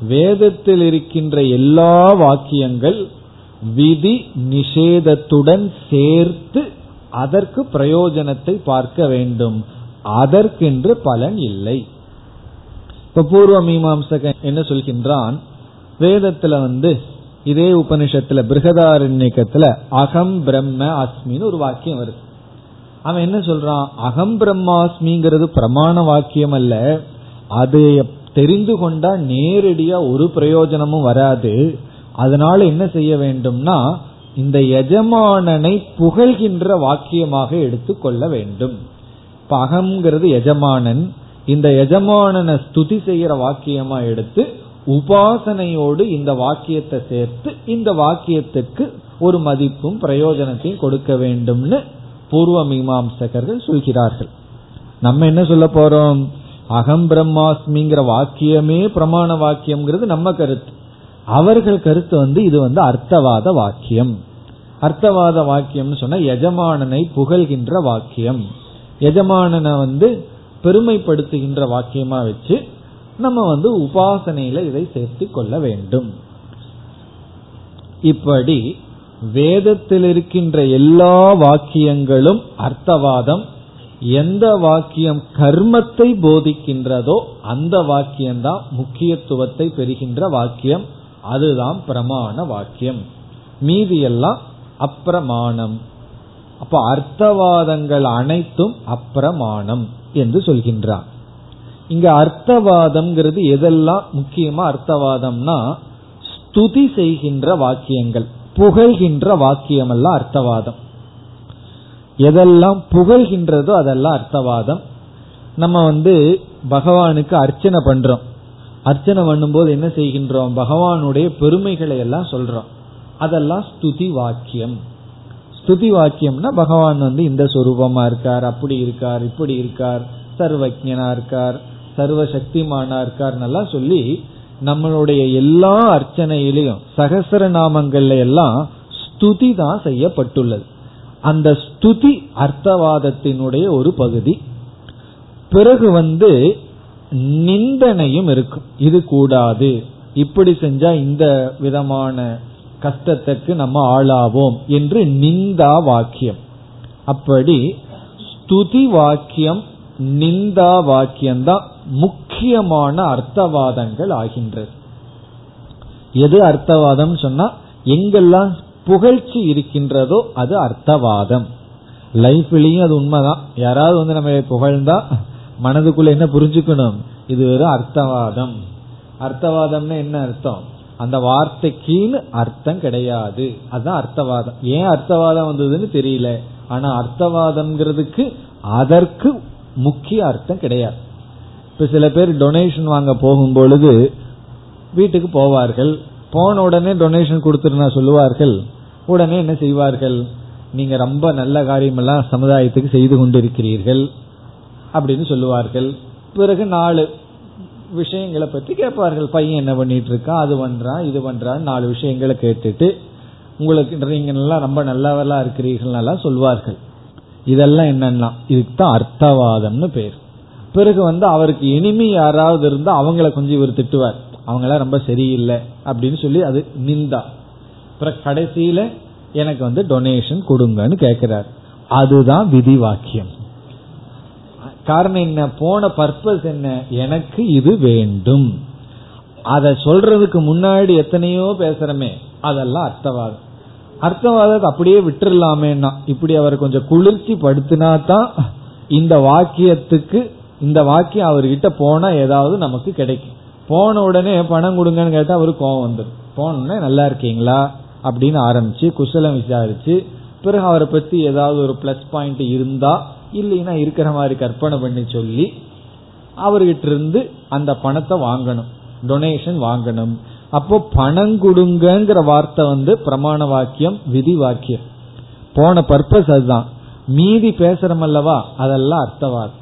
[0.07, 3.07] வேதத்தில் இருக்கின்ற எல்லா வாக்கியங்கள்
[3.75, 6.61] விதி நிஷேதத்துடன் சேர்த்து
[7.11, 9.65] அதற்கு பிரயோஜனத்தை பார்க்க வேண்டும்.
[10.03, 11.87] அதற்கென்று பலன் இல்லை.
[13.07, 15.39] இப்ப பூர்வ மீமாம்சக என்ன சொல்கின்றான்?
[15.99, 17.01] வேதத்துல வந்து
[17.43, 22.19] இதே உபனிஷத்துல பிருகதாரண்யக்கத்துல அகம் பிரம்ம அஸ்மின்னு ஒரு வாக்கியம் வருது.
[23.03, 23.87] அவன் என்ன சொல்றான்?
[23.97, 27.01] அகம் பிரம்மாஸ்மிங்கிறது பிரமாண வாக்கியம் அல்ல.
[27.47, 31.79] அது தெரிந்து கொண்டா நேரடியா ஒரு பிரயோஜனமும் வராது.
[32.11, 33.97] அதனால என்ன செய்ய வேண்டும்னா
[34.35, 38.77] இந்த எஜமானனை புகழ்கின்ற வாக்கியமாக எடுத்துக்கொள்ள வேண்டும்.
[39.49, 41.13] பகம்ங்கிறது எஜமானன்.
[41.45, 44.53] இந்த எஜமானனை ஸ்துதி செய்யற வாக்கியமா எடுத்து
[44.87, 51.83] உபாசனையோடு இந்த வாக்கியத்தை சேர்த்து இந்த வாக்கியத்துக்கு ஒரு மதிப்பும் பிரயோஜனத்தையும் கொடுக்க வேண்டும்னு
[52.29, 54.27] பூர்வ மீமாம்சகர்கள் சொல்கிறார்கள்.
[55.01, 56.27] நம்ம என்ன சொல்ல போறோம்?
[56.67, 60.71] அகம் பிரம்மாஸ்மிங்கிற வாக்கியமே பிரமாண வாக்கியம்ங்கிறது நம்ம கருத்து.
[61.25, 64.17] அவர்கள் கருத்து வந்து இது வந்து அர்த்தவாத வாக்கியம்.
[64.81, 68.45] அர்த்தவாத வாக்கியம்னு சொன்னா எஜமானனை புகழ்கின்ற வாக்கியம்.
[68.99, 70.25] எஜமானனை வந்து
[70.63, 72.57] பெருமைப்படுத்துகின்ற வாக்கியமா வச்சு
[73.17, 76.13] நம்ம வந்து உபாசனையில இதை சேர்த்து கொள்ள வேண்டும்.
[78.01, 78.75] இப்படி
[79.33, 83.43] வேதத்தில் இருக்கின்ற எல்லா வாக்கியங்களும் அர்த்தவாதம்.
[83.99, 90.99] எந்த வாக்கியம் கர்மத்தை போதிக்கின்றதோ அந்த வாக்கியம்தான் முக்கியத்துவத்தை பெறுகின்ற வாக்கியம்.
[91.21, 93.01] அதுதான் பிரமாண வாக்கியம்.
[93.61, 94.37] மீதியெல்லாம்
[94.79, 95.77] அப்பிரமாணம்.
[96.59, 101.01] அப்ப அர்த்தவாதங்கள் அனைத்தும் அப்பிரமாணம் என்று சொல்கின்றான்.
[101.87, 105.75] இங்க அர்த்தவாதம்ங்கிறது எதெல்லாம் முக்கியமா அர்த்தவாதம்னா
[106.29, 110.79] ஸ்துதி செய்கின்ற வாக்கியங்கள் புகழ்கின்ற வாக்கியம் எல்லாம் அர்த்தவாதம்.
[112.17, 114.81] எதெல்லாம் புகழ்கின்றதோ அதெல்லாம் அர்த்தவாதம்.
[115.55, 118.19] நம்ம வந்து பகவானுக்கு அர்ச்சனை பண்றோம்.
[118.83, 120.51] அர்ச்சனை பண்ணும்போது என்ன செய்கின்றோம்?
[120.55, 122.69] பகவானுடைய பெருமைகளை எல்லாம் சொல்றோம்.
[123.17, 124.77] அதெல்லாம் ஸ்துதி வாக்கியம்.
[125.59, 130.01] ஸ்துதி வாக்கியம்னா பகவான் வந்து இந்த சொரூபமா இருக்கார் அப்படி இருக்கார் இப்படி இருக்கார்
[130.39, 131.61] சர்வஜனா இருக்கார்
[131.95, 134.23] சர்வ சக்திமானா இருக்கார் நல்லா சொல்லி
[134.65, 140.63] நம்மளுடைய எல்லா அர்ச்சனையிலையும் சகசர நாமங்கள்ல எல்லாம் ஸ்துதி தான் செய்யப்பட்டுள்ளது.
[141.21, 144.41] அந்த ஸ்துதி அர்த்தவாதத்தினுடைய ஒரு பகுதி.
[145.49, 146.57] பிறகு வந்து
[147.19, 148.63] நிந்தனையும் இருக்கும்.
[148.77, 149.83] இது கூடாது.
[150.13, 151.25] இப்படி செஞ்சா இந்த
[151.59, 152.39] விதமான
[152.83, 156.39] கஷ்டத்துக்கு நம்ம ஆளாவோம் என்று நிந்தா வாக்கியம்.
[157.05, 157.57] அப்படி
[158.27, 159.61] ஸ்துதி வாக்கியம்
[159.99, 164.71] நிந்தா வாக்கியம் தான் முக்கியமான அர்த்தவாதங்கள் ஆகின்றது.
[166.13, 167.47] எது அர்த்தவாதம் சொன்னா
[167.85, 168.51] எங்கெல்லாம்
[168.85, 171.45] புகழ்ச்சி இருக்கின்றதோ அது அர்த்தவாதம்.
[172.13, 173.41] லைஃப்லயும் அது உண்மைதான்.
[173.55, 174.97] யாராவது வந்து நம்ம புகழ்ந்தா
[175.63, 176.95] மனதுக்குள்ள என்ன புரிஞ்சுக்கணும்?
[177.27, 178.53] இது ஒரு அர்த்தவாதம்.
[179.21, 180.69] அர்த்தவாதம்னா என்ன அர்த்தம்?
[180.97, 183.53] அந்த வார்த்தைக்குன்னு அர்த்தம் கிடையாது.
[183.69, 184.53] அதுதான் அர்த்தவாதம்.
[184.61, 186.35] ஏன் அர்த்தவாதம் வந்ததுன்னு தெரியல.
[186.67, 189.41] ஆனா அர்த்தவாதம்ங்கிறதுக்கு அதற்கு
[189.75, 190.95] முக்கிய அர்த்தம் கிடையாது.
[191.71, 194.11] இப்ப சில பேர் டொனேஷன் வாங்க போகும் பொழுது
[194.93, 195.97] வீட்டுக்கு போவார்கள்.
[196.31, 198.61] போன உடனே டொனேஷன் கொடுத்துருனா சொல்லுவார்கள்.
[199.05, 200.25] உடனே என்ன செய்வார்கள்?
[200.73, 204.09] நீங்க ரொம்ப நல்ல காரியமெல்லாம் சமுதாயத்துக்கு செய்து கொண்டிருக்கிறீர்கள்.
[204.93, 205.89] அப்படின்னு சொல்லுவார்கள்.
[206.35, 207.03] பிறகு நாலு
[207.99, 209.27] விஷயங்களை பற்றி கேட்பார்கள்.
[209.35, 212.89] பையன் என்ன பண்ணிட்டு இருக்கான் அது பண்றான் இது பண்றான் நாலு விஷயங்களை கேட்டுட்டு
[213.59, 216.77] உங்களுக்கு நீங்க நல்லா ரொம்ப நல்லவர்களா இருக்கிறீர்கள் சொல்வார்கள்.
[217.45, 220.15] இதெல்லாம் என்னன்னா இதுக்கு தான் அர்த்தவாதம்னு பேர்.
[220.73, 224.19] பிறகு வந்து அவருக்கு இனிமே யாராவது இருந்தா அவங்கள கொஞ்சம் இவர் திட்டுவார்.
[224.47, 227.21] அவங்களாம் ரொம்ப சரியில்லை அப்படின்னு சொல்லி அது நிந்தா.
[227.91, 228.81] அப்புறம் கடைசியில
[229.41, 231.47] எனக்கு வந்து டொனேஷன் கொடுங்கன்னு கேட்கிறார்.
[231.99, 233.31] அதுதான் விதி வாக்கியம்
[234.85, 235.47] காரணம் என்ன?
[235.47, 236.83] போன பர்பஸ் என்ன?
[236.89, 238.59] எனக்கு இது வேண்டும்.
[239.43, 242.09] அதை சொல்றதுக்கு முன்னாடி எத்தனையோ பேசுறமே
[242.41, 243.45] அதெல்லாம் அர்த்தவாதம்.
[244.01, 248.33] அர்த்தவாதத்தை அப்படியே விட்டுறலாமேன்னா இப்படி அவர் கொஞ்சம் குளிர்ச்சி படுத்தினா தான்
[248.87, 253.37] இந்த வாக்கியத்துக்கு இந்த வாக்கியம் அவர்கிட்ட போனா ஏதாவது நமக்கு கிடைக்கும்.
[253.67, 257.71] போன உடனே பணம் கொடுங்கன்னு கேட்டா அவருக்கு கோவம் வந்துடும் போனோடனே நல்லா இருக்கீங்களா?
[258.03, 260.05] அப்படின்னு ஆரம்பிச்சு குசலம் விசாரிச்சு
[260.41, 265.53] பிறகு அவரை பத்தி ஏதாவது ஒரு பிளஸ் பாயிண்ட் இருந்தா இல்லைன்னா இருக்கிற மாதிரி கற்பனை பண்ணி சொல்லி
[266.45, 268.69] அவர்கிட்ட இருந்து அந்த பணத்தை வாங்கணும்.
[269.07, 270.17] டொனேஷன் வாங்கணும்.
[270.49, 274.81] அப்போ பணம் கொடுங்கிற வார்த்தை வந்து பிரமாண வாக்கியம் விதி வாக்கியம்.
[275.53, 276.65] போன பர்பஸ் அதுதான்.
[277.07, 278.45] மீதி பேசுறோம் அல்லவா?
[278.57, 279.59] அதெல்லாம் அர்த்தவாதம்.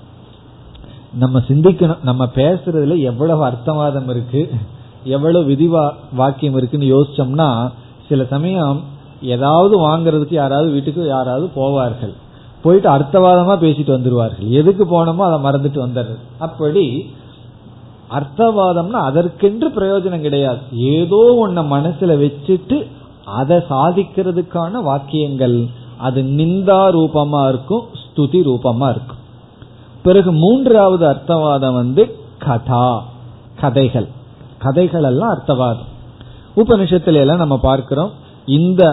[1.13, 2.03] நம்ம சிந்திக்கணும்.
[2.03, 4.51] நம்ம பேசுறதுல எவ்வளவு அர்த்தவாதம் இருக்கு
[5.03, 5.69] எவ்வளவு விதி
[6.13, 7.71] வாக்கியம் இருக்குன்னு யோசிச்சோம்னா
[8.10, 8.82] சில சமயம்
[9.21, 12.13] ஏதாவது வாங்குறதுக்கு யாராவது வீட்டுக்கு யாராவது போவார்கள்.
[12.63, 14.47] போயிட்டு அர்த்தவாதமா பேசிட்டு வந்துருவார்கள்.
[14.59, 16.23] எதுக்கு போனோமோ அதை மறந்துட்டு வந்துடுறது.
[16.45, 16.85] அப்படி
[18.17, 20.61] அர்த்தவாதம்னா அதற்கென்று பிரயோஜனம் கிடையாது.
[20.93, 22.77] ஏதோ ஒன்ன மனசுல வச்சுட்டு
[23.39, 25.57] அதை சாதிக்கிறதுக்கான வாக்கியங்கள்.
[26.07, 29.21] அது நிந்தா ரூபமா இருக்கும் ஸ்துதி ரூபமா இருக்கும்.
[30.05, 32.03] பிறகு மூன்றாவது அர்த்தவாதம் வந்து
[32.45, 32.87] கதா
[33.61, 34.07] கதைகள்.
[34.63, 35.89] கதைகள் எல்லாம் அர்த்தவாதம்.
[36.61, 38.11] உபனிஷத்துல எல்லாம் நம்ம பார்க்கிறோம்.
[38.57, 38.83] இந்த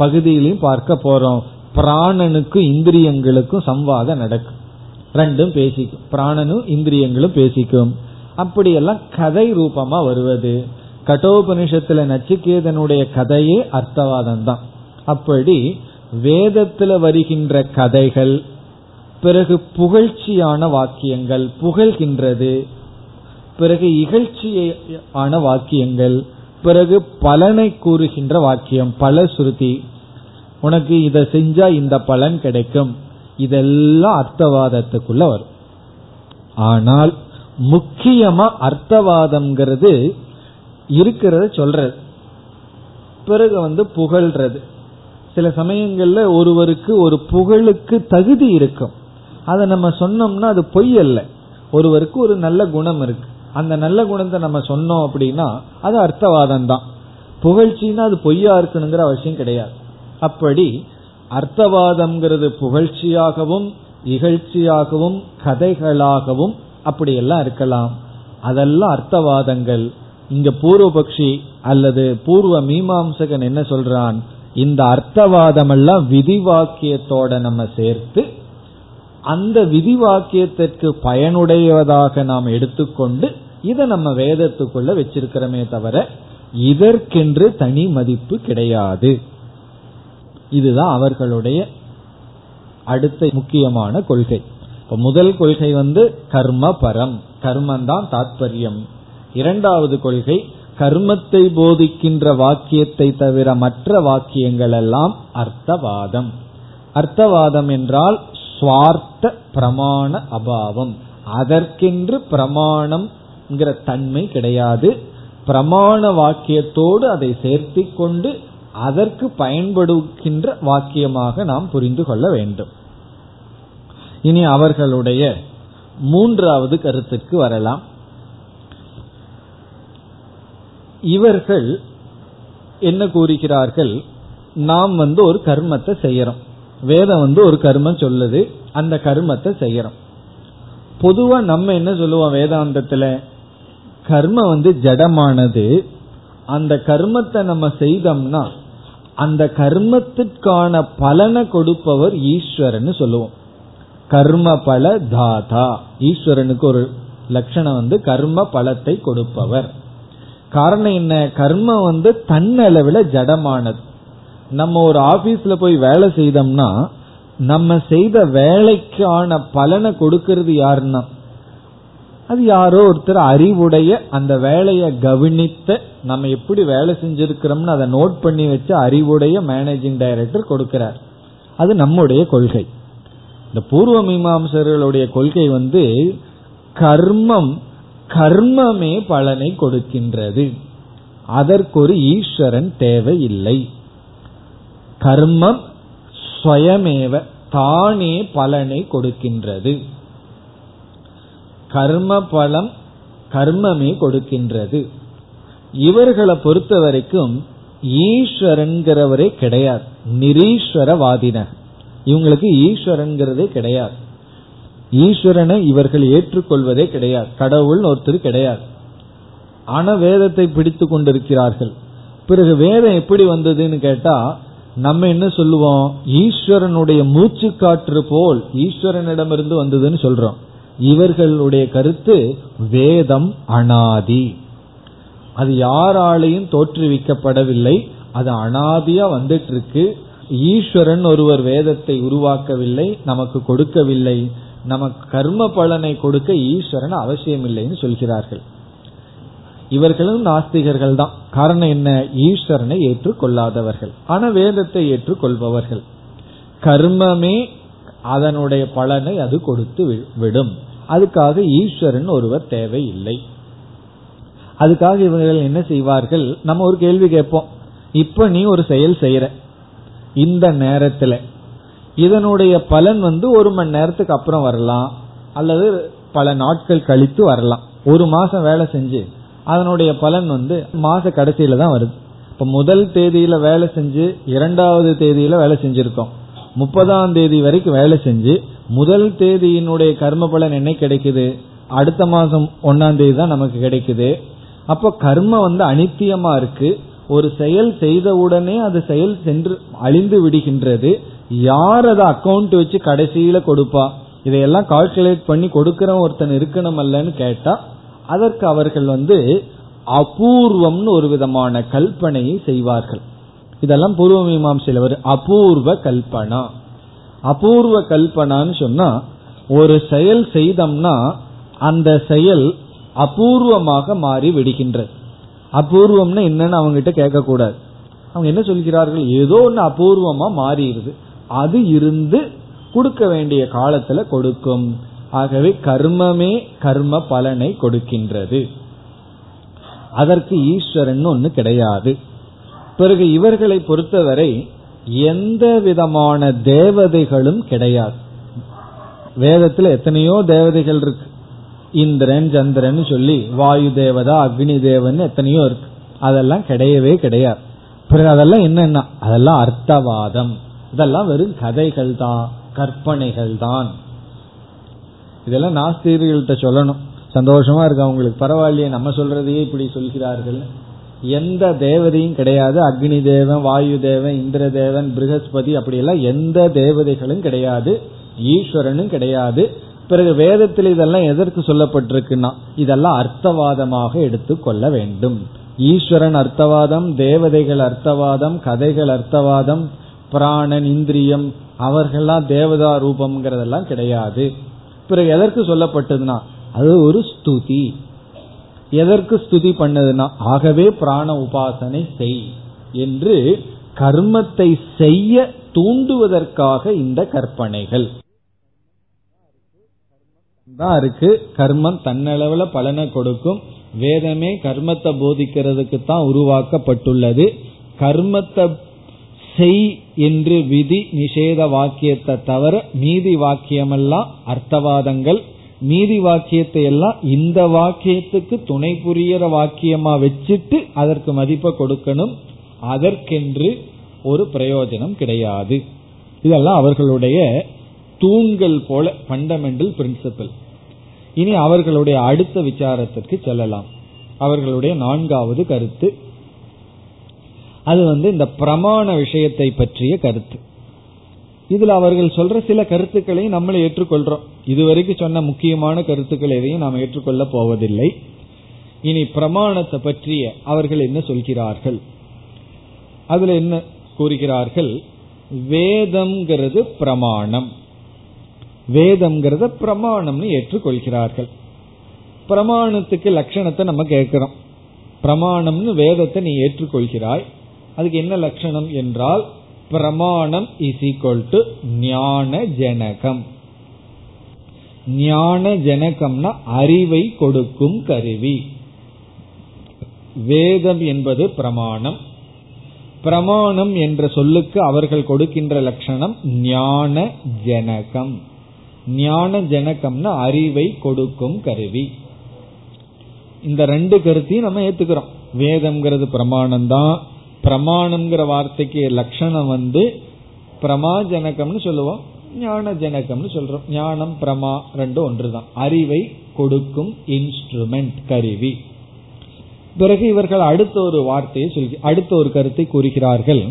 [0.00, 1.40] பகுதியிலையும் பார்க்க போறோம்.
[1.78, 4.56] பிராணனுக்கும் இந்திரியங்களுக்கும் சம்வாதம் நடக்கும்.
[5.14, 6.00] ரெண்டும் பேசிக்கும்.
[6.12, 7.94] பிராணனும் இந்திரியங்களும் பேசிக்கும்.
[8.34, 10.64] அப்படியெல்லாம் கதை ரூபமா வருவது.
[11.06, 14.58] கட்டோபனிஷத்துல நச்சிகேதனுடைய கதையே அர்த்தவாதம் தான்
[15.04, 15.80] அப்படி
[16.22, 18.42] வேதத்துல வருகின்ற கதைகள்
[19.20, 22.66] பிறகு புகழ்ச்சியான வாக்கியங்கள் புகழ்கின்றது
[23.58, 26.24] பிறகு இகழ்ச்சியான வாக்கியங்கள்
[26.62, 29.84] பிறகு பலனை கூறுகின்ற வாக்கியம் பல ஸ்ருதி
[30.60, 32.96] உனக்கு இதை செஞ்சா இந்த பலன் கிடைக்கும்.
[33.36, 35.52] இதெல்லாம் அர்த்தவாதத்துக்குள்ள வரும்.
[36.54, 37.14] ஆனால்
[37.70, 40.10] முக்கியமா அர்த்தவாதம்ங்கிறது
[40.88, 41.94] இருக்கிறத சொல்றது.
[43.24, 44.58] பிறகு வந்து புகழ்றது.
[45.34, 48.90] சில சமயங்கள்ல ஒருவருக்கு ஒரு புகழுக்கு தகுதி இருக்கும்.
[49.44, 51.24] அதை நம்ம சொன்னோம்னா அது பொய் அல்ல.
[51.70, 53.28] ஒருவருக்கு ஒரு நல்ல குணம் இருக்கு.
[53.52, 56.80] அந்த நல்ல குணத்தை நம்ம சொன்னோம் அப்படின்னா அது அர்த்தவாதம் தான்
[57.42, 59.86] புகழ்ச்சின்னா அது பொய்யா இருக்கணுங்கிற அவசியம் கிடையாது.
[60.20, 60.84] அப்படி
[61.30, 63.72] அர்த்தவாதம்ங்கிறது புகழ்ச்சியாகவும்
[64.04, 67.92] இகழ்ச்சியாகவும் கதைகளாகவும் அப்படியெல்லாம் இருக்கலாம்.
[68.40, 69.92] அதெல்லாம் அர்த்தவாதங்கள்.
[70.30, 74.18] இங்க பூர்வபக்ஷி அல்லது பூர்வ மீமாம்சகன் என்ன சொல்றான்?
[74.54, 78.24] இந்த அர்த்தவாதம் எல்லாம் விதிவாக்கியத்தோட நம்ம சேர்த்து
[79.22, 86.08] அந்த விதிவாக்கியத்திற்கு பயனுடையதாக நாம் எடுத்துக்கொண்டு இதை நம்ம வேதத்துக்குள்ள வச்சிருக்கிறோமே தவிர
[86.52, 89.20] இதற்கென்று தனி மதிப்பு கிடையாது.
[90.50, 91.66] இதுதான் அவர்களுடைய
[92.84, 94.42] அடுத்த முக்கியமான கொள்கை.
[94.82, 98.78] இப்ப முதல் கொள்கை வந்து கர்ம பரம் கர்மந்தான் தாத்பரியம்.
[99.34, 100.44] இரண்டாவது கொள்கை
[100.78, 106.30] கர்மத்தை போதிக்கின்ற வாக்கியத்தை தவிர மற்ற வாக்கியங்கள் எல்லாம் அர்த்தவாதம்.
[106.94, 108.20] அர்த்தவாதம் என்றால்
[108.60, 110.94] சுவார்த்த பிரமாண அபாவம்.
[111.24, 113.10] அதற்கென்று பிரமாணம்
[113.84, 114.98] தன்மை கிடையாது.
[115.46, 118.40] பிரமாண வாக்கியத்தோடு அதை சேர்த்தி கொண்டு
[118.78, 122.68] அதற்கு பயன்படுகின்ற வாக்கியமாக நாம் புரிந்து கொள்ள வேண்டும்.
[124.22, 125.36] இனி அவர்களுடைய
[125.98, 127.82] மூன்றாவது கருத்துக்கு வரலாம்.
[131.00, 131.80] இவர்கள்
[132.80, 134.02] என்ன கூறுகிறார்கள்?
[134.54, 136.40] நாம் வந்து ஒரு கர்மத்தை செய்யறோம்.
[136.82, 139.96] வேதம் வந்து ஒரு கர்மம் சொல்லுது அந்த கர்மத்தை செய்யறோம்.
[141.02, 143.22] பொதுவா நம்ம என்ன சொல்லுவோம் வேதாந்தத்துல?
[144.08, 145.84] கர்மம் வந்து ஜடமானது.
[146.46, 148.48] அந்த கர்மத்தை நம்ம செய்தோம்னா
[149.18, 153.34] அந்த கர்மத்திற்கான பலனை கொடுப்பவர் ஈஸ்வரன் சொல்லுவோம்.
[154.08, 155.68] கர்ம பல தாதா.
[156.00, 156.82] ஈஸ்வரனுக்கு ஒரு
[157.30, 159.70] லட்சணம் வந்து கர்ம பலத்தை கொடுப்பவர்.
[160.48, 161.30] காரணம் என்ன?
[161.36, 163.80] கர்மம் வந்து தன்னளவில் ஜடமானது.
[164.50, 166.88] நம்ம ஒரு ஆபீஸ்ல போய் வேலை செய்தோம்னா
[167.38, 171.00] நம்ம செய்த வேலைக்கான பலனை கொடுக்கறது யாருன்னா
[172.28, 178.74] அது யாரோ ஒருத்தர் அறிவுடைய அந்த வேலையை கவனித்த நம்ம எப்படி வேலை செஞ்சிருக்கிறோம்னு அதை நோட் பண்ணி வச்சு
[178.76, 180.96] அறிவுடைய மேனேஜிங் டைரக்டர் கொடுக்கிறார்.
[181.56, 182.66] அது நம்முடைய கொள்கை.
[183.46, 186.14] இந்த பூர்வ மீமாம்சர்களுடைய கொள்கை வந்து
[186.74, 187.58] கர்மம்
[188.08, 190.56] கர்மமே பலனை கொடுக்கின்றது.
[191.36, 193.70] அதற்கொரு ஈஸ்வரன் தேவையில்லை
[195.02, 195.60] கர்மம்
[196.42, 199.82] ஸ்வயமேவ தானே பலனை கொடுக்கின்றது.
[201.68, 202.70] கர்ம பலம்
[203.32, 204.86] கர்மமே கொடுக்கின்றது.
[205.72, 207.44] இவர்களை பொறுத்த வரைக்கும்
[207.86, 209.82] ஈஸ்வரன்கிறவரே கிடையாது.
[210.20, 211.46] நிரீஸ்வரவாதின
[212.04, 213.92] இவங்களுக்கு ஈஸ்வரன்கிறதே கிடையாது.
[214.92, 217.26] ஈஸ்வரனை இவர்கள் ஏற்றுக்கொள்வதே கிடையாது.
[217.38, 218.60] கடவுள் ஒருத்தர் கிடையாது.
[219.64, 221.72] ஆனா வேதத்தை பிடித்து கொண்டிருக்கிறார்கள்.
[222.26, 224.40] பிறகு வேதம் எப்படி வந்ததுன்னு கேட்டா
[224.76, 225.96] நம்ம என்ன சொல்லுவோம்?
[226.06, 230.34] ஈஸ்வரனுடைய மூச்சு காற்று போல் ஈஸ்வரனிடமிருந்து வந்ததுன்னு சொல்றோம்.
[230.78, 232.38] இவர்களுடைய கருத்து
[232.70, 234.36] வேதம் அனாதி.
[235.34, 237.88] அது யாராலையும் தோற்றுவிக்கப்படவில்லை.
[238.12, 239.98] அது அனாதியா வந்துட்டு இருக்கு
[240.30, 244.30] ஈஸ்வரன் ஒருவர் வேதத்தை உருவாக்கவில்லை நமக்கு கொடுக்கவில்லை.
[244.64, 248.40] நமக்கு கர்ம பலனை கொடுக்க ஈஸ்வரன் அவசியம் இல்லைன்னு சொல்கிறார்கள்.
[249.68, 251.10] இவர்களும் நாஸ்திகர்கள் தான்.
[251.30, 252.04] காரணம் என்ன?
[252.16, 253.90] ஈஸ்வரனை ஏற்றுக்கொள்ளாதவர்கள்.
[254.06, 255.82] ஆனா வேதத்தை ஏற்றுக்கொள்பவர்கள்.
[256.64, 257.48] கர்மமே
[258.02, 260.66] அதனுடைய பலனை அது கொடுத்து விடும்.
[260.88, 263.20] அதுக்காக ஈஸ்வரன் ஒருவர் தேவை இல்லை
[264.60, 266.36] அதுக்காக இவர்கள் என்ன செய்வார்கள்?
[266.42, 267.44] நம்ம ஒரு கேள்வி கேட்போம்.
[267.92, 269.30] இப்ப நீ ஒரு செயல் செய்யற
[270.14, 271.16] இந்த நேரத்துல.
[271.94, 274.92] இதனுடைய பலன் வந்து ஒரு மணி நேரத்துக்கு அப்புறம் வரலாம்.
[275.34, 277.60] அல்லது பல நாட்கள் கழித்து வரலாம்.
[277.84, 279.06] ஒரு மாசம் வேலை செஞ்சு
[279.44, 281.92] அதனுடைய பலன் வந்து மாச கடைசியில தான் வருது.
[282.30, 286.08] இப்ப முதல் தேதியில வேலை செஞ்சு இரண்டாவது தேதியில வேலை செஞ்சிருக்கோம்.
[286.60, 288.34] முப்பதாம் தேதி வரைக்கும் வேலை செஞ்சு
[288.78, 291.26] முதல் தேதியினுடைய கர்ம பலன் என்ன கிடைக்குது?
[291.78, 294.10] அடுத்த மாசம் ஒன்னாம் தேதி தான் நமக்கு கிடைக்குது.
[294.72, 296.70] அப்ப கர்மம் வந்து அனித்தியமா இருக்கு.
[297.16, 299.54] ஒரு செயல் செய்த உடனே அது செயல் சென்று
[299.86, 300.90] அழிந்து விடுகின்றது.
[301.48, 303.84] யார் அதை அக்கௌண்ட் வச்சு கடைசியில கொடுப்பா?
[304.28, 307.54] இதையெல்லாம் கால்குலேட் பண்ணி கொடுக்கிற ஒருத்தன் இருக்கணும் அல்லன்னு கேட்டா
[308.14, 309.18] அதற்கு அவர்கள் வந்து
[310.00, 313.02] அபூர்வம்னு ஒரு விதமான கல்பனையை செய்வார்கள்.
[313.60, 316.46] இதெல்லாம் பூர்வ மீமாசையில் ஒரு அபூர்வ கல்பனா.
[317.22, 319.02] அபூர்வ கல்பனான்னு சொன்னா
[319.48, 321.12] ஒரு செயல் செய்தோம்னா
[321.58, 322.54] அந்த செயல்
[322.96, 324.88] அபூர்வமாக மாறி விடுகின்றது.
[325.52, 327.52] அபூர்வம்னு என்னன்னு அவங்க கிட்ட
[328.12, 329.06] அவங்க என்ன சொல்கிறார்கள்?
[329.06, 330.92] ஏதோ ஒன்று அபூர்வமா மாறிடுது.
[331.28, 332.30] அது இருந்து
[332.72, 334.76] கொடுக்க வேண்டிய காலத்துல கொடுக்கும்.
[335.10, 338.48] ஆகவே கர்மமே கர்ம பலனை கொடுக்கின்றது.
[339.92, 341.98] அதற்கு ஈஸ்வரன் ஒன்னு கிடையாது.
[342.78, 344.48] பிறகு இவர்களை பொறுத்தவரை
[344.84, 347.96] எந்த விதமான தேவதைகளும் கிடையாது.
[349.20, 351.06] வேதத்துல எத்தனையோ தேவதைகள் இருக்கு.
[351.72, 355.66] இந்திரன் சந்திரன் சொல்லி வாயு தேவதா அக்னி தேவன் எத்தனையோ இருக்கு.
[356.00, 357.38] அதெல்லாம் கிடையவே கிடையாது.
[357.88, 358.82] பிறகு அதெல்லாம் என்னன்னா?
[359.00, 360.32] அதெல்லாம் அர்த்தவாதம்.
[360.72, 363.68] இதெல்லாம் வெறும் கதைகள் தான் கற்பனைகள் தான்.
[365.26, 366.80] இதெல்லாம் நாஸ்திகர்கள்ட்ட சொல்லணும்.
[367.14, 370.40] சந்தோஷமா இருக்கு அவங்களுக்கு பரவாயில்லையே நம்ம சொல்றதையே இப்படி சொல்கிறார்கள்.
[371.02, 372.60] எந்த தேவதையும் கிடையாது.
[372.60, 377.80] அக்னி தேவன் வாயு தேவன் இந்திர தேவன் பிருகஸ்பதி அப்படியெல்லாம் எந்த தேவதைகளும் கிடையாது.
[378.22, 379.50] ஈஸ்வரனும் கிடையாது.
[379.88, 385.26] பிறகு வேதத்தில் இதெல்லாம் எதற்கு சொல்லப்பட்டிருக்குன்னா இதெல்லாம் அர்த்தவாதமாக எடுத்துக்கொள்ள வேண்டும்.
[385.58, 389.64] ஈஸ்வரன் அர்த்தவாதம் தேவதைகள் அர்த்தவாதம் கதைகள் அர்த்தவாதம்
[390.10, 394.32] பிராணன் இந்திரியம் அவர்கள்லாம் தேவதா ரூபம்ங்கிறதெல்லாம் கிடையாது.
[394.88, 396.18] பிறகு எதற்கு சொல்லப்பட்டதுன்னா
[396.52, 397.74] அது ஒரு ஸ்துதி.
[398.70, 402.20] எதற்கு ஸ்துதி பண்ணதுன்னா ஆகவே பிராண உபாசனை செய்
[402.72, 403.14] என்று
[403.74, 407.86] கர்மத்தை செய்ய தூண்டுவதற்காக இந்த கற்பனைகள்.
[410.56, 411.30] தான் இருக்கு.
[411.36, 413.40] கர்மம் தன்னளவுல பலனை கொடுக்கும்.
[413.74, 417.26] வேதமே கர்மத்தை போதிக்கிறதுக்கு தான் உருவாக்கப்பட்டுள்ளது.
[417.80, 418.46] கர்மத்தை
[419.36, 425.20] செய் என்று விதி நிஷேத வாக்கியத்தை தவிர மீதி வாக்கியமெல்லாம் அர்த்தவாதங்கள்.
[425.60, 432.14] மீதி வாக்கியத்தை எல்லாம் இந்த வாக்கியத்துக்கு துணை புரியற வாக்கியமா வச்சுட்டு அதற்கு மதிப்பை கொடுக்கணும்.
[432.60, 433.64] அதற்கென்று
[434.02, 435.62] ஒரு பிரயோஜனம் கிடையாது.
[436.22, 437.46] இதெல்லாம் அவர்களுடைய
[437.98, 440.30] தூண்கள் போல பண்டமெண்டல் பிரின்சிபல்
[441.14, 443.64] இனி அவர்களுடைய அடுத்த விசாரத்திற்கு செல்லலாம்.
[444.18, 445.94] அவர்களுடைய நான்காவது கருத்து.
[447.64, 450.38] அது வந்து இந்த பிரமாண விஷயத்தை பற்றிய கருத்து.
[451.50, 454.24] இதுல அவர்கள் சொல்ற சில கருத்துக்களை நம்மளை ஏற்றுக்கொள்றோம்.
[454.44, 457.94] இதுவரைக்கும் சொன்ன முக்கியமான கருத்துக்கள் எதையும் நாம் ஏற்றுக்கொள்ள போவதில்லை.
[458.82, 461.78] இனி பிரமாணத்தை பற்றிய அவர்கள் என்ன சொல்கிறார்கள்?
[463.06, 463.62] அதுல என்ன
[463.96, 464.82] கூறுகிறார்கள்?
[465.50, 467.48] வேதம்ங்கிறது பிரமாணம்.
[468.72, 471.28] வேதம்ங்கிறத பிரமாணம்னு ஏற்றுக்கொள்கிறார்கள்.
[472.28, 474.34] பிரமாணத்துக்கு லட்சணத்தை நம்ம கேட்கிறோம்.
[475.02, 477.22] பிரமாணம்னு வேதத்தை நீ ஏற்றுக்கொள்கிறாய்.
[477.76, 479.24] அதுக்கு என்ன லட்சணம் என்றால்
[479.70, 481.38] பிரமாணம் இஸ் ஈக்வல் டு
[481.80, 483.24] ஞான ஜனகம்
[484.86, 488.46] ஞான ஜனகம்னா அறிவை கொடுக்கும் கருவி.
[490.26, 491.96] வேதம் என்பது பிரமாணம்.
[493.02, 497.10] பிரமாணம் என்ற சொல்லுக்கு அவர்கள் கொடுக்கின்ற லட்சணம் ஞான
[497.44, 498.20] ஜனகம்
[498.86, 501.90] ஞான ஜனகம்னா அறிவை கொடுக்கும் கருவி.
[503.42, 505.12] இந்த ரெண்டு கருத்தையும் நம்ம ஏத்துக்கிறோம்.
[505.38, 507.06] வேதம்ங்கிறது பிரமாணம் தான்
[507.44, 510.02] பிரமாணம்ங்கிற வார்த்தைக்கு லட்சணம் வந்து
[510.62, 512.00] பிரமாஜனகம்னு சொல்லுவோம்
[512.38, 513.70] ஞான ஜனகம்னு சொல்றோம்.
[513.70, 515.44] ஞானம் பிரமா ரெண்டும் ஒன்றுதான்.
[515.54, 518.56] அறிவை கொடுக்கும் இன்ஸ்ட்ருமெண்ட் கருவி.
[519.78, 523.46] பிறகு இவர்கள் அடுத்த ஒரு வார்த்தையை சொல்லி அடுத்த ஒரு கருத்தை கூறுகிறார்கள்.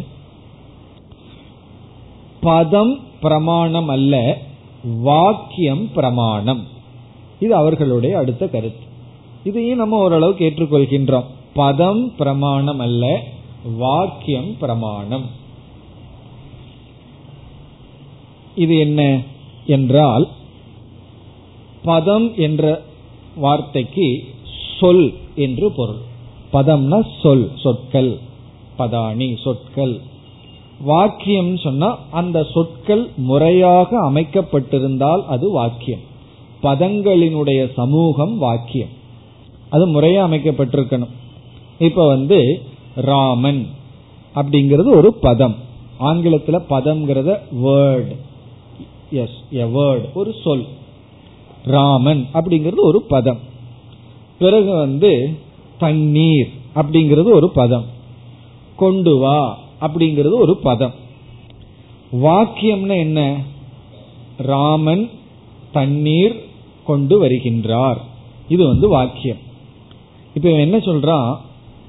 [2.40, 4.38] பதம் பிரமாணம் அல்ல
[4.84, 6.68] வாக்கியம் பிரமாணம்.
[7.40, 8.86] இது அவர்களுடைய அடுத்த கருத்து.
[9.44, 11.24] இதையும் நம்ம ஓரளவுக்கு ஏற்றுக்கொள்கின்றோம்.
[11.54, 13.24] பதம் பிரமாணம் அல்ல
[13.76, 15.26] வாக்கியம் பிரமாணம்.
[18.56, 19.22] இது என்ன
[19.66, 20.28] என்றால்
[21.84, 22.82] பதம் என்ற
[23.36, 24.24] வார்த்தைக்கு
[24.80, 26.00] சொல் என்று பொருள்.
[26.54, 28.18] பதம்னா சொல் சொற்கள்.
[28.80, 30.02] பதானி சொற்கள்.
[30.82, 36.00] வாக்கியம் சொன்னா அந்த சொற்கள் முறையாக அமைக்கப்பட்டிருந்தால் அது வாக்கியம்.
[36.64, 38.90] பதங்களினுடைய சமூகம் வாக்கியம்.
[39.70, 41.12] அது முறையா அமைக்கப்பட்டிருக்கணும்.
[41.80, 42.64] இப்ப வந்து
[43.02, 43.68] ராமன்
[44.36, 45.56] அப்படிங்கிறது ஒரு பதம்.
[45.98, 48.16] ஆங்கிலத்தில் பதம்ங்கிறத வேர்டு
[49.12, 50.66] எஸ் எ வேர்டு ஒரு சொல்.
[51.64, 53.38] ராமன் அப்படிங்கிறது ஒரு பதம்.
[54.40, 55.38] பிறகு வந்து
[55.78, 57.86] தண்ணீர் அப்படிங்கிறது ஒரு பதம்.
[58.76, 60.94] கொண்டு வா அப்படிங்கிறது ஒரு பதம்.
[62.14, 63.42] வாக்கியம்னா என்ன?
[64.38, 65.10] ராமன்
[65.72, 66.46] தண்ணீர்
[66.86, 67.98] கொண்டு வருகின்றார்.
[68.48, 69.38] இது வந்து வாக்கியம்.
[70.34, 71.38] இப்ப என்ன சொல்றான்?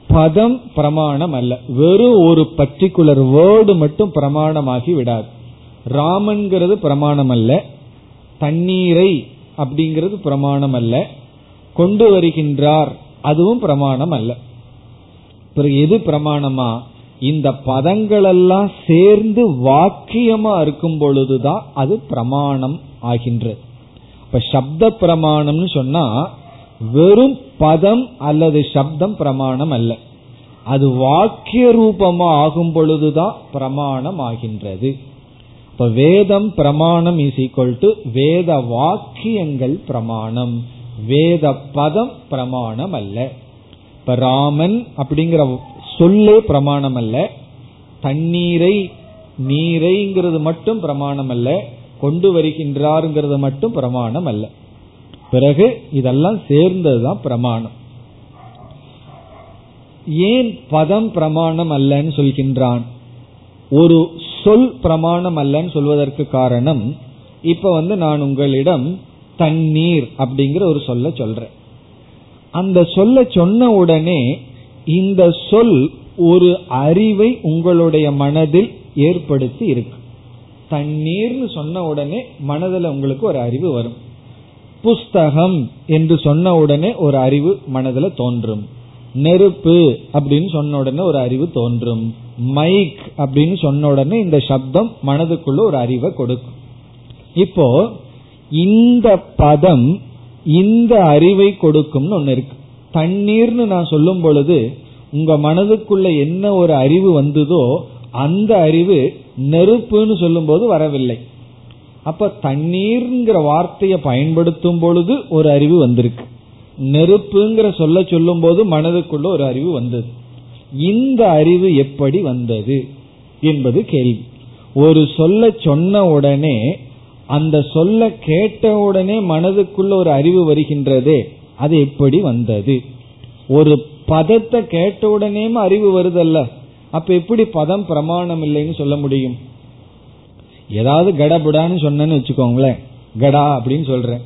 [0.08, 5.26] பதம் பிரமாணம் அல்ல வெறும் ஒரு பர்டிகுலர் வேர்டு மட்டும் பிரமாணமாகி விடாது.
[5.88, 7.64] ராமன்கிறது பிரமாணம் அல்ல
[8.38, 9.26] தண்ணீரை
[9.58, 11.06] அப்படிங்கிறது பிரமாணம் அல்ல
[11.74, 12.88] கொண்டு வருகின்றார்
[13.20, 14.36] அதுவும் பிரமாணம் அல்ல
[15.54, 16.70] பிறகு எது பிரமாணமா?
[17.20, 23.59] இந்த பதங்களெல்லாம் சேர்ந்து வாக்கியமா இருக்கும் பொழுதுதான் அது பிரமாணம் ஆகின்றது.
[24.26, 26.04] இப்ப சப்த பிரமாணம்னு சொன்னா
[26.81, 29.97] வெறும் பதம் அல்லது சப்தம் பிரமாணம் அல்ல.
[30.64, 34.97] அது வாக்கிய ரூபமா ஆகும் பொழுதுதான் பிரமாணம் ஆகின்றது.
[35.72, 40.64] இப்ப வேதம் பிரமாணம் இஸ் ஈக்வல் டு வேத வாக்கியங்கள் பிரமாணம்.
[41.07, 43.33] வேத பதம் பிரமாணம் அல்ல.
[44.01, 45.59] இப்ப ராமன் அப்படிங்கிற
[45.99, 47.31] சொல்லே பிரமாணம் அல்ல.
[48.01, 48.91] தண்ணீரை
[49.49, 51.64] நீரைங்கிறது மட்டும் பிரமாணம் அல்ல.
[52.01, 54.49] கொண்டு வருகின்றாருங்கிறது மட்டும் பிரமாணம் அல்ல.
[55.31, 57.76] பிறகு இதெல்லாம் சேர்ந்ததுதான் பிரமாணம்.
[60.09, 62.81] ஏன் பதம் பிரமாணம் அல்லன்னு சொல்கின்றான்?
[63.70, 64.11] ஒரு
[64.45, 66.97] சொல் பிரமாணம் அல்லன்னு சொல்வதற்கு காரணம்
[67.43, 69.01] இப்ப வந்து நான் உங்களிடம்
[69.37, 71.57] தண்ணீர் அப்படிங்கிற ஒரு சொல்ல சொல்றேன்.
[72.51, 74.41] அந்த சொல்ல சொன்ன உடனே
[74.85, 79.97] இந்த சொல் ஒரு அறிவை உங்களுடைய மனதில் ஏற்படுத்தி இருக்கு.
[80.70, 84.07] தண்ணீர்னு சொன்ன உடனே மனதில் உங்களுக்கு ஒரு அறிவு வரும்.
[84.83, 88.66] புஸ்தகம் என்று சொன்ன உடனே ஒரு அறிவு மனதில் தோன்றும்.
[89.14, 92.14] நெருப்பு அப்படின்னு சொன்ன உடனே ஒரு அறிவு தோன்றும்.
[92.39, 96.57] மைக் அப்படின்னு சொன்ன உடனே இந்த சப்தம் மனதுக்குள்ள ஒரு அறிவை கொடுக்கும்.
[97.35, 97.91] இப்போ
[98.51, 100.01] இந்த பதம்
[100.45, 102.55] இந்த அறிவை கொடுக்கும்னு ஒன்னு இருக்கு.
[102.93, 104.59] தண்ணீர்னு நான் சொல்லும் பொழுது
[105.12, 109.12] உங்க மனதுக்குள்ள என்ன ஒரு அறிவு வந்ததோ அந்த அறிவு
[109.51, 111.18] நெருப்புன்னு சொல்லும் போது வரவில்லை.
[112.11, 116.24] அப்ப தண்ணீர்ங்கிற வார்த்தையை பயன்படுத்தும் பொழுது ஒரு அறிவு வந்திருக்கு.
[116.92, 120.09] நெருப்புங்கிற சொல்ல சொல்லும் போது மனதுக்குள்ள ஒரு அறிவு வந்தது.
[120.78, 122.78] இந்த அறிவு எப்படி வந்தது
[123.42, 124.20] என்பது கேள்வி.
[124.74, 126.56] ஒரு சொல்ல சொன்ன உடனே
[127.26, 131.18] அந்த சொல்ல கேட்ட உடனே மனதுக்குள்ள ஒரு அறிவு வருகின்றதே
[131.56, 132.76] அது எப்படி வந்தது?
[133.48, 133.74] ஒரு
[134.06, 136.38] பதத்தை கேட்ட உடனேயும் அறிவு வருதல்ல.
[136.90, 139.36] அப்ப எப்படி பதம் பிரமாணம் இல்லைன்னு சொல்ல முடியும்?
[140.70, 142.78] ஏதாவது கடபுடான்னு சொன்னேன்னு வச்சுக்கோங்களேன்.
[143.18, 144.20] கடா அப்படின்னு சொல்றேன்.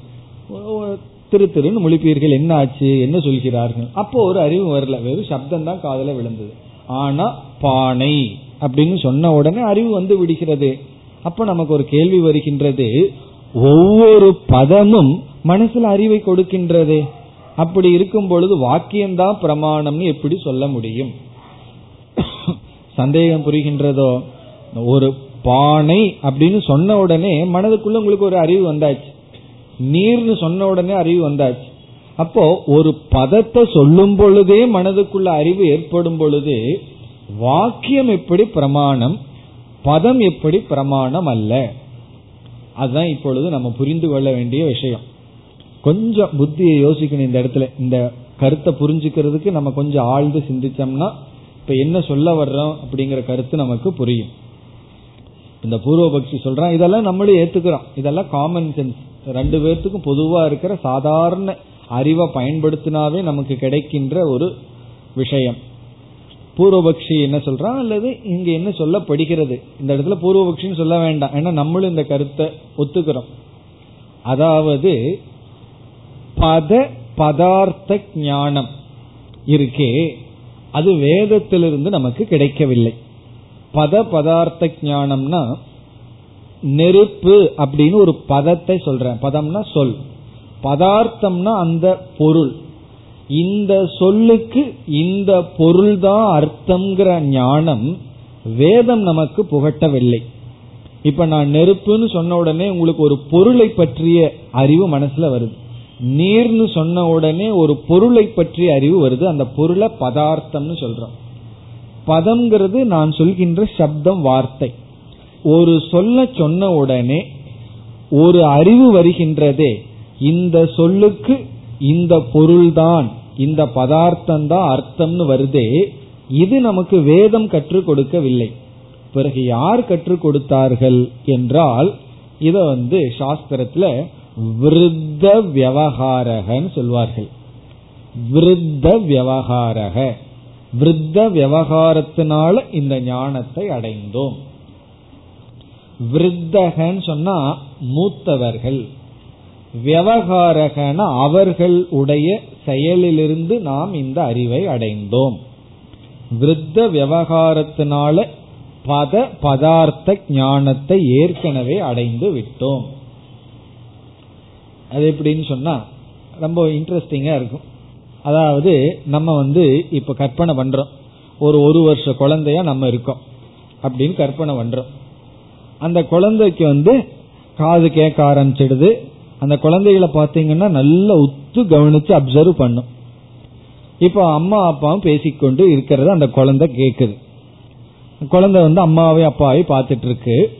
[1.30, 2.30] திரு திருன்னு முழிப்பீர்கள்.
[2.30, 3.00] என்ன ஆச்சு?
[3.00, 3.86] என்ன சொல்கிறார்கள்?
[3.92, 5.02] அப்போ ஒரு அறிவு வரல.
[5.02, 6.52] வெறும் சப்தம் தான் காதல விழுந்தது.
[6.86, 10.78] ஆனா பானை அப்படின்னு சொன்ன உடனே அறிவு வந்து விடுகிறது.
[11.22, 13.12] அப்ப நமக்கு ஒரு கேள்வி வருகின்றது.
[13.54, 17.08] ஒவ்வொரு பதமும் மனசுல அறிவை கொடுக்கின்றது.
[17.56, 21.10] அப்படி இருக்கும் பொழுது வாக்கியம்தான் பிரமாணம்னு எப்படி சொல்ல முடியும்?
[22.96, 24.22] சந்தேகம் புரிகின்றதோ?
[24.74, 29.10] ஒரு பானை அப்படின்னு சொன்ன உடனே மனதுக்குள்ள உங்களுக்கு ஒரு அறிவு வந்தாச்சு.
[29.92, 31.68] நீர்னு சொன்ன உடனே அறிவு வந்தாச்சு.
[32.16, 36.80] அப்போ ஒரு பதத்தை சொல்லும் பொழுதே மனதுக்குள்ள அறிவு ஏற்படும் பொழுது
[37.38, 39.20] வாக்கியம் எப்படி பிரமாணம்
[39.82, 41.72] பதம் எப்படி பிரமாணம் அல்ல.
[42.74, 45.00] அதுதான் இப்பொழுது நம்ம புரிந்து கொள்ள வேண்டிய விஷயம்.
[45.80, 47.70] கொஞ்சம் புத்தியை யோசிக்கணும் இந்த இடத்துல.
[47.78, 51.10] இந்த கருத்தை புரிஞ்சுக்கிறதுக்கு நம்ம கொஞ்சம் ஆழ்ந்து சிந்திச்சோம்னா
[51.60, 54.40] இப்ப என்ன சொல்ல வர்றோம் அப்படிங்கிற கருத்து நமக்கு புரியும்.
[55.62, 57.86] இந்த பூர்வபக்ஷி சொல்றான் இதெல்லாம் நம்மளும் ஏத்துக்கிறோம்.
[57.96, 58.94] இதெல்லாம் காமன் சென்ஸ்
[59.32, 61.56] ரெண்டு பேர்த்துக்கும் பொதுவா இருக்கிற சாதாரண
[61.88, 64.54] அறிவை பயன்படுத்தினாவே நமக்கு கிடைக்கின்ற ஒரு
[65.14, 65.56] விஷயம்.
[66.58, 67.78] பூர்வபக்ஷி என்ன சொல்றான்?
[67.78, 69.60] அல்லது இங்க என்ன சொல்லப்படுகிறது?
[69.80, 71.30] இந்த இடத்துல பூர்வபக்ஷின்னு சொல்ல வேண்டாம்.
[71.30, 72.46] ஏன்னா நம்மளும் இந்த கருத்தை
[72.78, 73.30] ஒத்துக்கிறோம்.
[74.22, 75.20] அதாவது
[76.36, 76.86] பத
[77.16, 78.68] பதார்த்த ஞானம்
[79.46, 80.08] இருக்கே
[80.72, 82.94] அது வேதத்திலிருந்து நமக்கு கிடைக்கவில்லை.
[83.74, 85.54] பத பதார்த்த ஞானம்னா
[86.62, 89.18] நெருப்பு அப்படின்னு ஒரு பதத்தை சொல்றேன்.
[89.22, 89.94] பதம்னா சொல்.
[90.62, 92.52] பதார்த்தம்னா அந்த பொருள்.
[93.28, 97.96] இந்த சொல்லுக்கு இந்த பொருள் தான் அர்த்தம்ங்கிற ஞானம்
[98.56, 100.18] வேதம் நமக்கு புகட்டவில்லை.
[101.02, 105.56] இப்ப நான் நெருப்புன்னு சொன்ன உடனே உங்களுக்கு ஒரு பொருளை பற்றிய அறிவு மனசுல வருது.
[106.04, 109.24] நீர்னு சொன்ன உடனே ஒரு பொருளை பற்றிய அறிவு வருது.
[109.24, 111.21] அந்த பொருளை பதார்த்தம்னு சொல்றோம்.
[112.06, 114.70] பதம்ங்கிறது நான் சொல்கின்ற சப்தம் வார்த்தை.
[115.54, 117.20] ஒரு சொல்ல சொன்ன உடனே
[118.22, 119.72] ஒரு அறிவு வருகின்றதே
[120.30, 121.34] இந்த சொல்லுக்கு
[121.92, 125.66] இந்த பொருள்தான் இந்த பதார்த்தம் தான் அர்த்தம்னு வருதே
[126.42, 128.50] இது நமக்கு வேதம் கற்றுக் கொடுக்கவில்லை.
[129.14, 131.88] பிறகு யார் கற்றுக் கொடுத்தார்கள் என்றால்
[132.38, 133.86] இத வந்து சாஸ்திரத்துல
[134.62, 135.24] விருத்த
[135.56, 137.30] விவகாரகன்னு சொல்வார்கள்.
[138.32, 139.96] விருத்த விவகாரக.
[140.80, 144.36] விருத்த விவகாரத்தினால இந்த ஞானத்தை அடைந்தோம்.
[146.12, 147.58] விருத்தகன்னு சொன்னா
[147.94, 148.88] மூத்தவர்கள்.
[149.84, 155.36] விவகாரகன அவர்கள் உடைய செயலிலிருந்து நாம் இந்த அறிவை அடைந்தோம்.
[156.40, 158.26] விருத்த விவகாரத்தினால
[158.86, 162.84] பத பதார்த்த ஞானத்தை ஏற்கனவே அடைந்து விட்டோம்.
[164.90, 165.84] அது எப்படின்னு சொன்னா
[166.40, 167.70] ரொம்ப இன்ட்ரெஸ்டிங்கா இருக்கும்.
[168.22, 170.90] அதாவது நம்ம வந்து இப்ப கற்பனை பண்றோம்.
[171.38, 173.20] ஒரு ஒரு வருஷ குழந்தையா நம்ம இருக்கோம்.
[173.82, 174.90] அப்படின்னு கற்பனை பண்றோம்.
[175.78, 177.04] அந்த குழந்தைக்கு வந்து
[177.56, 178.90] காது கேட்க ஆரம்பிச்சிடுது.
[179.38, 182.84] அந்த குழந்தைகளை பார்த்தீங்கன்னா நல்ல உத்து கவனிச்சு அப்சர்வ் பண்ணும்.
[183.98, 187.16] இப்போ அம்மா அப்பாவும் பேசிக்கொண்டு இருக்கிறத அந்த குழந்தை கேட்குது
[188.28, 190.58] குழந்தை வந்து அம்மாவை அப்பாவை பார்த்துட்டு இருக்கு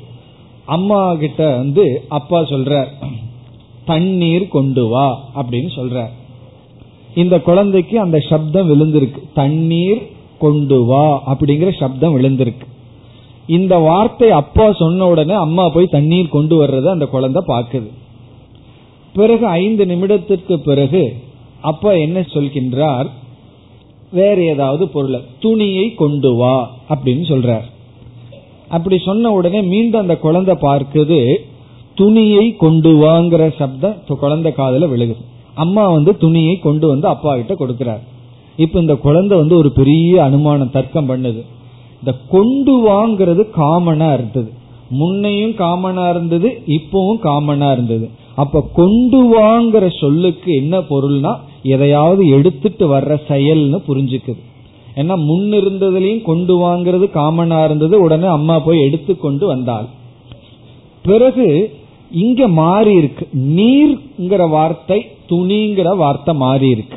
[0.67, 2.87] அம்மா கிட்ட வந்து அப்பா சொல்ற
[3.85, 6.13] தண்ணீர் கொண்டு வா அப்படின்னு சொல்றார்.
[7.15, 9.21] இந்த குழந்தைக்கு அந்த சப்தம் விழுந்திருக்கு.
[9.35, 10.03] தண்ணீர்
[10.39, 12.67] கொண்டு வா அப்படிங்கிற சப்தம் விழுந்திருக்கு.
[13.47, 17.91] இந்த வார்த்தை அப்பா சொன்ன உடனே அம்மா போய் தண்ணீர் கொண்டு வர்றத அந்த குழந்தை பாக்குது
[19.15, 21.03] பிறகு ஐந்து நிமிடத்திற்கு பிறகு
[21.61, 23.09] அப்பா என்ன சொல்கின்றார்?
[24.11, 26.57] வேற ஏதாவது பொருளை துணியை கொண்டு வா
[26.89, 27.67] அப்படின்னு சொல்றார்.
[28.69, 31.35] அப்படி சொன்ன உடனே மீண்டும் அந்த குழந்தை பார்க்குது.
[31.95, 35.23] துணியை கொண்டு வாங்கிற சப்தம் குழந்தை காதல விழுகுது.
[35.55, 38.01] அம்மா வந்து துணியை கொண்டு வந்து அப்பா கிட்ட கொடுக்கிறார்.
[38.57, 41.43] இப்ப இந்த குழந்தை வந்து ஒரு பெரிய அனுமானம் தர்க்கம் பண்ணுது.
[41.99, 44.53] இந்த கொண்டு வாங்கிறது காமனா இருந்தது.
[44.89, 48.11] முன்னையும் காமனா இருந்தது இப்பவும் காமனா இருந்தது.
[48.35, 54.41] அப்ப கொண்டு வாங்குற சொல்லுக்கு என்ன பொருள்னா எதையாவது எடுத்துட்டு வர்ற செயல்னு புரிஞ்சுக்குது.
[54.95, 59.87] ஏன்னா முன் இருந்ததுலயும் கொண்டு வாங்கிறது காமனா இருந்தது உடனே அம்மா போய் எடுத்து கொண்டு வந்தாள்.
[61.03, 61.77] பிறகு
[62.13, 63.29] இங்க மாறி இருக்கு.
[63.35, 66.97] நீர்ங்கிற வார்த்தை துணிங்கிற வார்த்தை மாறி இருக்கு.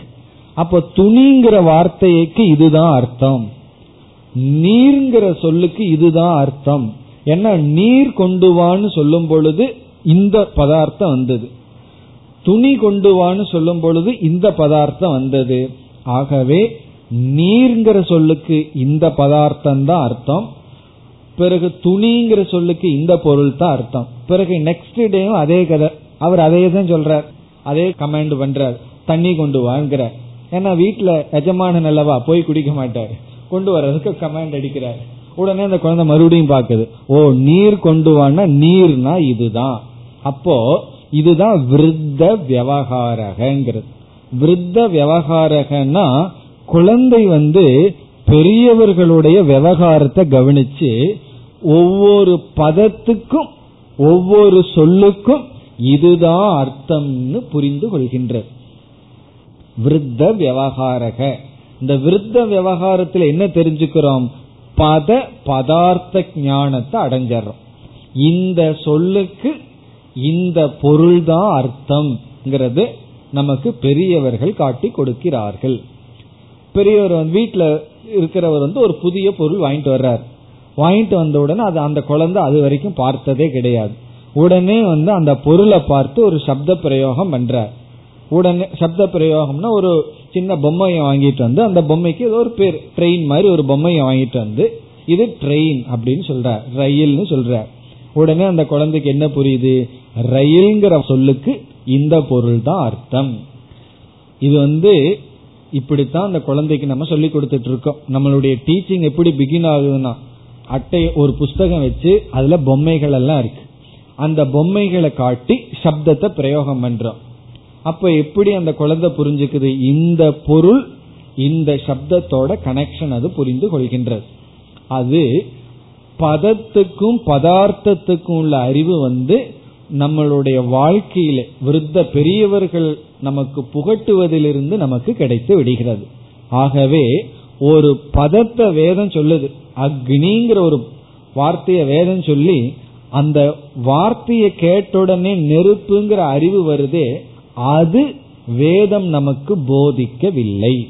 [0.54, 3.50] அப்ப துணிங்கிற வார்த்தைக்கு இதுதான் அர்த்தம்.
[4.40, 6.94] நீர்ங்கிற சொல்லுக்கு இதுதான் அர்த்தம்.
[7.26, 11.50] ஏன்னா நீர் கொண்டு வான்னு சொல்லும் பொழுது இந்த பதார்த்தம் வந்தது.
[12.44, 15.70] துணி கொண்டு வான்னு சொல்லும் பொழுது இந்த பதார்த்தம் வந்தது.
[16.04, 16.78] ஆகவே
[17.16, 20.50] நீர்ங்கிற சொல்லுக்கு இந்த பதார்த்தம் தான் அர்த்தம்.
[21.38, 24.08] பிறகு துணிங்கிற சொல்லுக்கு இந்த பொருள் தான் அர்த்தம்.
[24.28, 25.88] பிறகு நெக்ஸ்ட் டேயும் அதே கதை.
[26.18, 27.24] அவர் அதே தான் சொல்றார்.
[27.64, 28.76] அதே கமாண்ட் பண்றார்.
[29.06, 30.16] தண்ணி கொண்டு வாங்குறார்.
[30.52, 33.14] ஏன்னா வீட்டுல எஜமான நல்லவா போய் குடிக்க மாட்டார்.
[33.50, 35.00] கொண்டு வர்றதுக்கு கமாண்ட் அடிக்கிறார்.
[35.36, 39.82] உடனே அந்த குழந்தை மறுபடியும் பாக்குது ஓ நீர் கொண்டு வானா நீர்னா இதுதான்.
[40.24, 43.90] அப்போ இதுதான் விருத்த விவகாரகங்கிறது.
[44.42, 46.32] விருத்த விவகாரகன்னா
[46.66, 50.92] குழந்தை வந்து பெரியவர்களுடைய விவகாரத்தை கவனிச்சு
[51.66, 53.50] ஒவ்வொரு பதத்துக்கும்
[53.98, 55.44] ஒவ்வொரு சொல்லுக்கும்
[55.78, 58.44] இதுதான் அர்த்தம்னு புரிந்து கொள்கின்ற
[59.86, 61.20] விருத்த விவகாரக.
[61.82, 64.26] இந்த விருத்த விவகாரத்தில் என்ன தெரிஞ்சுக்கிறோம்?
[64.78, 67.62] பத பதார்த்த ஞானத்தை அடைஞ்சிடறோம்
[68.14, 69.52] இந்த சொல்லுக்கு
[70.14, 72.86] இந்த பொருள்தான் அர்த்தம்ங்கிறது
[73.32, 75.82] நமக்கு பெரியவர்கள் காட்டி கொடுக்கிறார்கள்.
[76.74, 77.68] பெரியவர் வந்து வீட்டில்
[78.20, 80.24] இருக்கிறவர் வந்து ஒரு புதிய பொருள் வாங்கிட்டு வர்றார்.
[80.78, 83.94] வாங்கிட்டு வந்த உடனே அது அந்த குழந்தை அது வரைக்கும் பார்த்ததே கிடையாது.
[84.34, 87.74] உடனே வந்து அந்த பொருளை பார்த்து ஒரு சப்த பிரயோகம் பண்றார்.
[88.30, 89.92] உடனே சப்த பிரயோகம்னா ஒரு
[90.32, 94.66] சின்ன பொம்மையை வாங்கிட்டு வந்து அந்த பொம்மைக்கு ஏதோ ஒரு பேர் ட்ரெயின் மாதிரி ஒரு பொம்மையை வாங்கிட்டு வந்து
[95.06, 96.64] இது ட்ரெயின் அப்படின்னு சொல்றார்.
[96.78, 97.68] ரயில்னு சொல்றார்.
[98.14, 99.76] உடனே அந்த குழந்தைக்கு என்ன புரியுது?
[100.32, 101.54] ரயில்ங்கிற சொல்லுக்கு
[101.86, 103.34] இந்த பொருள் தான் அர்த்தம்.
[104.40, 105.20] இது வந்து
[105.72, 108.00] இப்படித்தான் அந்த குழந்தைக்கு நம்ம சொல்லி கொடுத்துட்டு இருக்கோம்.
[108.14, 110.14] நம்மளுடைய டீச்சிங் எப்படி பிகின் ஆகுதுன்னா
[110.68, 113.62] அட்டை ஒரு புஸ்தகம் வச்சு அதுல பொம்மைகள் எல்லாம் இருக்கு.
[114.16, 117.16] அந்த பொம்மைகளை காட்டி சப்தத்தை பிரயோகம் பண்றோம்.
[117.84, 119.80] அப்ப எப்படி அந்த குழந்தை புரிஞ்சுக்குது?
[119.80, 120.88] இந்த பொருள்
[121.36, 124.24] இந்த சப்தத்தோட கனெக்ஷன் அது புரிந்து கொள்கின்றது.
[124.88, 125.46] அது
[126.20, 129.54] பதத்துக்கும் பதார்த்தத்துக்கும் உள்ள அறிவு வந்து
[130.00, 136.08] நம்மளுடைய வாழ்க்கையில விருத்த பெரியவர்கள் நமக்கு புகட்டுவதிலிருந்து நமக்கு கிடைத்து விடுகிறது.
[136.50, 137.30] ஆகவே
[137.60, 139.52] ஒரு பதத்தை வேதம் சொல்லுது.
[139.76, 140.88] அக்னிங்கிற ஒரு
[141.36, 142.74] வார்த்தைய வேதம் சொல்லி
[143.10, 147.16] அந்த வார்த்தையை கேட்டுடனே நெருப்புங்கிற அறிவு வருதே
[147.54, 148.16] அது
[148.48, 150.88] வேதம் நமக்கு போதிக்கவில்லை.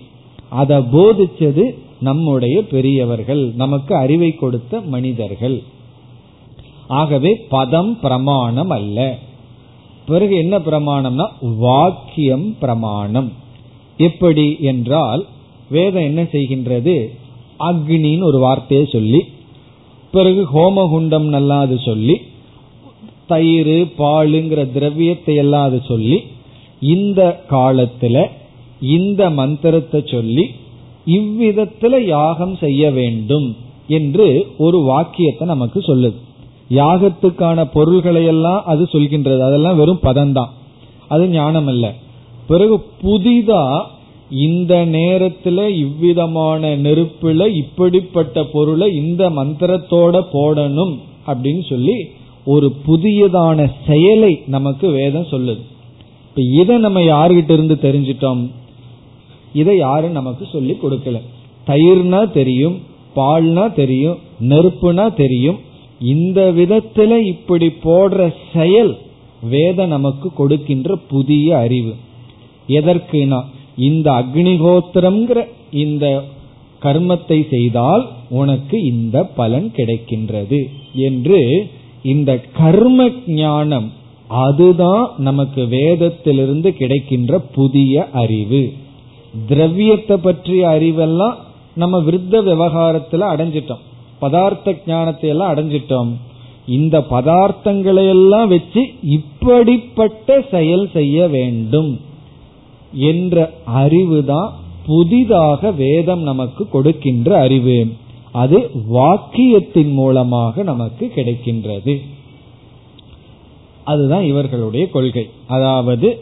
[0.50, 1.64] அதை போதிச்சது
[2.00, 5.64] நம்முடைய பெரியவர்கள் நமக்கு அறிவை கொடுத்த மனிதர்கள்.
[6.88, 9.18] ஆகவே பதம் பிரமாணம் அல்ல.
[10.06, 13.32] பிறகு என்ன பிரமாணம்னா வாக்கியம் பிரமாணம்.
[13.98, 15.26] எப்படி என்றால்
[15.70, 17.08] வேதம் என்ன செய்கின்றது?
[17.60, 19.22] அக்னின்னு ஒரு வார்த்தையை சொல்லி
[20.12, 22.16] பிறகு ஹோமகுண்டம் நல்லா அது சொல்லி
[23.28, 26.24] தயிர் பாலுங்கிற திரவியத்தை எல்லாம் அது சொல்லி
[26.80, 28.26] இந்த காலத்துல
[28.80, 30.46] இந்த மந்திரத்தை சொல்லி
[31.06, 33.56] இவ்விதத்துல யாகம் செய்ய வேண்டும்
[33.88, 36.14] என்று ஒரு வாக்கியத்தை நமக்கு சொல்லுது.
[36.70, 39.40] யாகத்துக்கான பொருள்களை எல்லாம் அது சொல்கின்றது.
[39.40, 40.50] அதெல்லாம் வெறும் பதம்தான்.
[41.08, 41.94] அது ஞானம் அல்ல
[42.48, 43.86] பிறகு புதிதா
[44.36, 50.96] இந்த நேரத்துல இவ்விதமான நெருப்புல இப்படிப்பட்ட பொருளை இந்த மந்திரத்தோட போடணும்
[51.28, 51.96] அப்படின்னு சொல்லி
[52.46, 55.64] ஒரு புதியதான செயலை நமக்கு வேதம் சொல்லுது.
[56.30, 58.50] இப்ப இதை நம்ம யாருகிட்ட இருந்து தெரிஞ்சிட்டோம்?
[59.54, 61.22] இதை யாரும் நமக்கு சொல்லி கொடுக்கல.
[61.68, 62.78] தயிர்னா தெரியும்
[63.16, 65.60] பால்னா தெரியும் நெருப்புனா தெரியும்.
[66.00, 68.98] இந்த விதத்துல இப்படி போடுற செயல்
[69.42, 71.94] வேத நமக்கு கொடுக்கின்ற புதிய அறிவு.
[72.68, 73.42] எதற்குனா
[73.78, 76.22] இந்த அக்னிகோத்திரம்ங்கிற இந்த
[76.82, 80.64] கர்மத்தை செய்தால் உனக்கு இந்த பலன் கிடைக்கின்றது
[80.94, 81.68] என்று
[82.04, 83.92] இந்த கர்ம ஞானம்
[84.28, 88.74] அதுதான் நமக்கு வேதத்திலிருந்து கிடைக்கின்ற புதிய அறிவு.
[89.48, 91.34] திரவியத்தை பற்றிய அறிவெல்லாம்
[91.76, 93.84] நம்ம விருத்த விவகாரத்துல அடைஞ்சிட்டோம்.
[94.20, 96.10] பதார்த்த ஞானத்தை எல்லாம் அடைஞ்சிட்டோம்.
[96.66, 102.00] இந்த பதார்த்தங்களை எல்லாம் வச்சு இப்படிப்பட்ட செயல் செய்ய வேண்டும்.
[102.96, 104.50] என்ற அறிவுதான்
[104.86, 107.88] புதிதாக வேதம் நமக்கு கொடுக்கின்ற அறிவு.
[108.32, 112.02] அது வாக்கியத்தின் மூலமாக நமக்கு கிடைக்கின்றது.
[113.84, 115.30] அதுதான் இவர்களுடைய கொள்கை.
[115.48, 116.20] அதாவது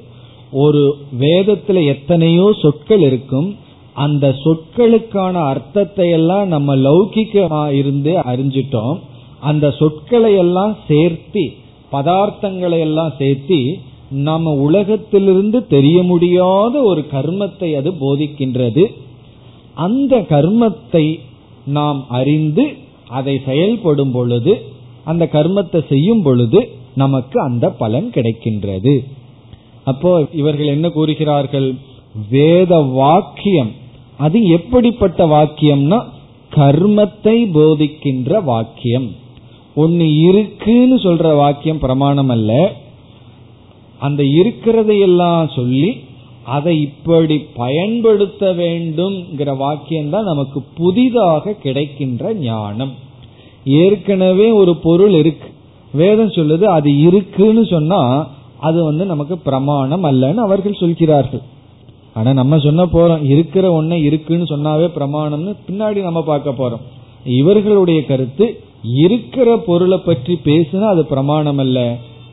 [0.52, 3.56] ஒரு வேதத்துல எத்தனையோ சொற்கள் இருக்கும்.
[3.94, 9.00] அந்த சொற்களுக்கான அர்த்தத்தை எல்லாம் நம்ம லௌகிக்கமா இருந்து அறிஞ்சிட்டோம்.
[9.40, 11.54] அந்த சொற்களை எல்லாம் சேர்த்தி
[11.92, 13.74] பதார்த்தங்களை எல்லாம் சேர்த்தி
[14.14, 18.84] நம்ம உலகத்திலிருந்து தெரிய முடியாத ஒரு கர்மத்தை அது போதிக்கின்றது.
[19.74, 21.20] அந்த கர்மத்தை
[21.66, 22.66] நாம் அறிந்து
[23.08, 24.54] அதை செயல்படும் பொழுது
[25.04, 28.94] அந்த கர்மத்தை செய்யும் பொழுது நமக்கு அந்த பலன் கிடைக்கின்றது.
[29.84, 31.76] அப்போ இவர்கள் என்ன கூறுகிறார்கள்?
[32.30, 33.72] வேத வாக்கியம்.
[34.18, 36.00] அது எப்படிப்பட்ட வாக்கியம்னா
[36.52, 39.12] கர்மத்தை போதிக்கின்ற வாக்கியம்.
[39.76, 42.82] ஒன்னு இருக்குன்னு சொல்ற வாக்கியம் பிரமாணம் அல்ல
[44.06, 45.92] அந்த இருக்கிறதையெல்லாம் சொல்லி
[46.56, 52.94] அதை இப்படி பயன்படுத்த வேண்டும்ங்கிற வாக்கியம் தான் நமக்கு புதிதாக கிடைக்கின்ற ஞானம்.
[53.82, 55.50] ஏற்கனவே ஒரு பொருள் இருக்கு.
[55.94, 58.02] வேதம் சொல்லுது அது இருக்குன்னு சொன்னா
[58.68, 61.44] அது வந்து நமக்கு பிரமாணம் அல்லன்னு அவர்கள் சொல்கிறார்கள்.
[62.18, 66.84] ஆனா நம்ம சொன்ன போறோம் இருக்கிற ஒன்ன இருக்குன்னு சொன்னாவே பிரமாணம்னு பின்னாடி நம்ம பார்க்க போறோம்.
[67.40, 68.46] இவர்களுடைய கருத்து
[69.04, 71.80] இருக்கிற பொருளை பற்றி பேசினா அது பிரமாணம் அல்ல.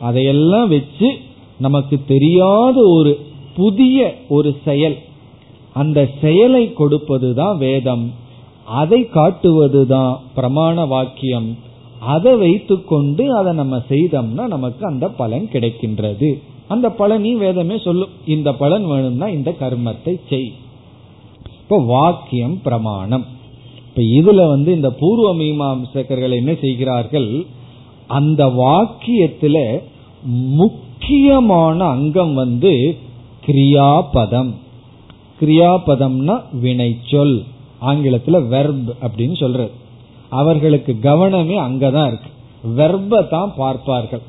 [0.08, 1.08] அதையெல்லாம் வச்சு
[1.60, 3.18] நமக்கு தெரியாத ஒரு
[3.56, 4.96] புதிய ஒரு செயல்.
[5.74, 8.12] அந்த செயலை கொடுப்பதுதான் வேதம்.
[8.64, 11.56] அதை காட்டுவதுதான் பிரமாண வாக்கியம்.
[12.00, 16.40] அதை வைத்துக்கொண்டு அதை நம்ம செய்தோம்னா நமக்கு அந்த பலன் கிடைக்கின்றது.
[16.68, 18.08] அந்த பலனி வேதமே சொல்லும்.
[18.26, 20.52] இந்த பலன் வேணும்னா இந்த கர்மத்தை செய்.
[21.62, 23.24] இப்ப வாக்கியம் பிரமாணம்.
[23.88, 27.44] இப்ப இதுல வந்து இந்த பூர்வ மீமாசகர்கள் என்ன செய்கிறார்கள்?
[28.06, 29.78] அந்த வாக்கியத்துல
[31.00, 32.96] முக்கியமான அங்கம் வந்து
[33.46, 34.54] கிரியாபதம்.
[35.40, 37.44] கிரியாபதம்னா வினைச்சொல்.
[37.82, 39.70] ஆங்கிலத்துல வெர்ப் அப்படின்னு சொல்றது.
[40.28, 42.30] அவர்களுக்கு கவனமே அங்கதான் இருக்கு.
[42.76, 44.20] வெர்பை தான் பார்ப்பார்கள்.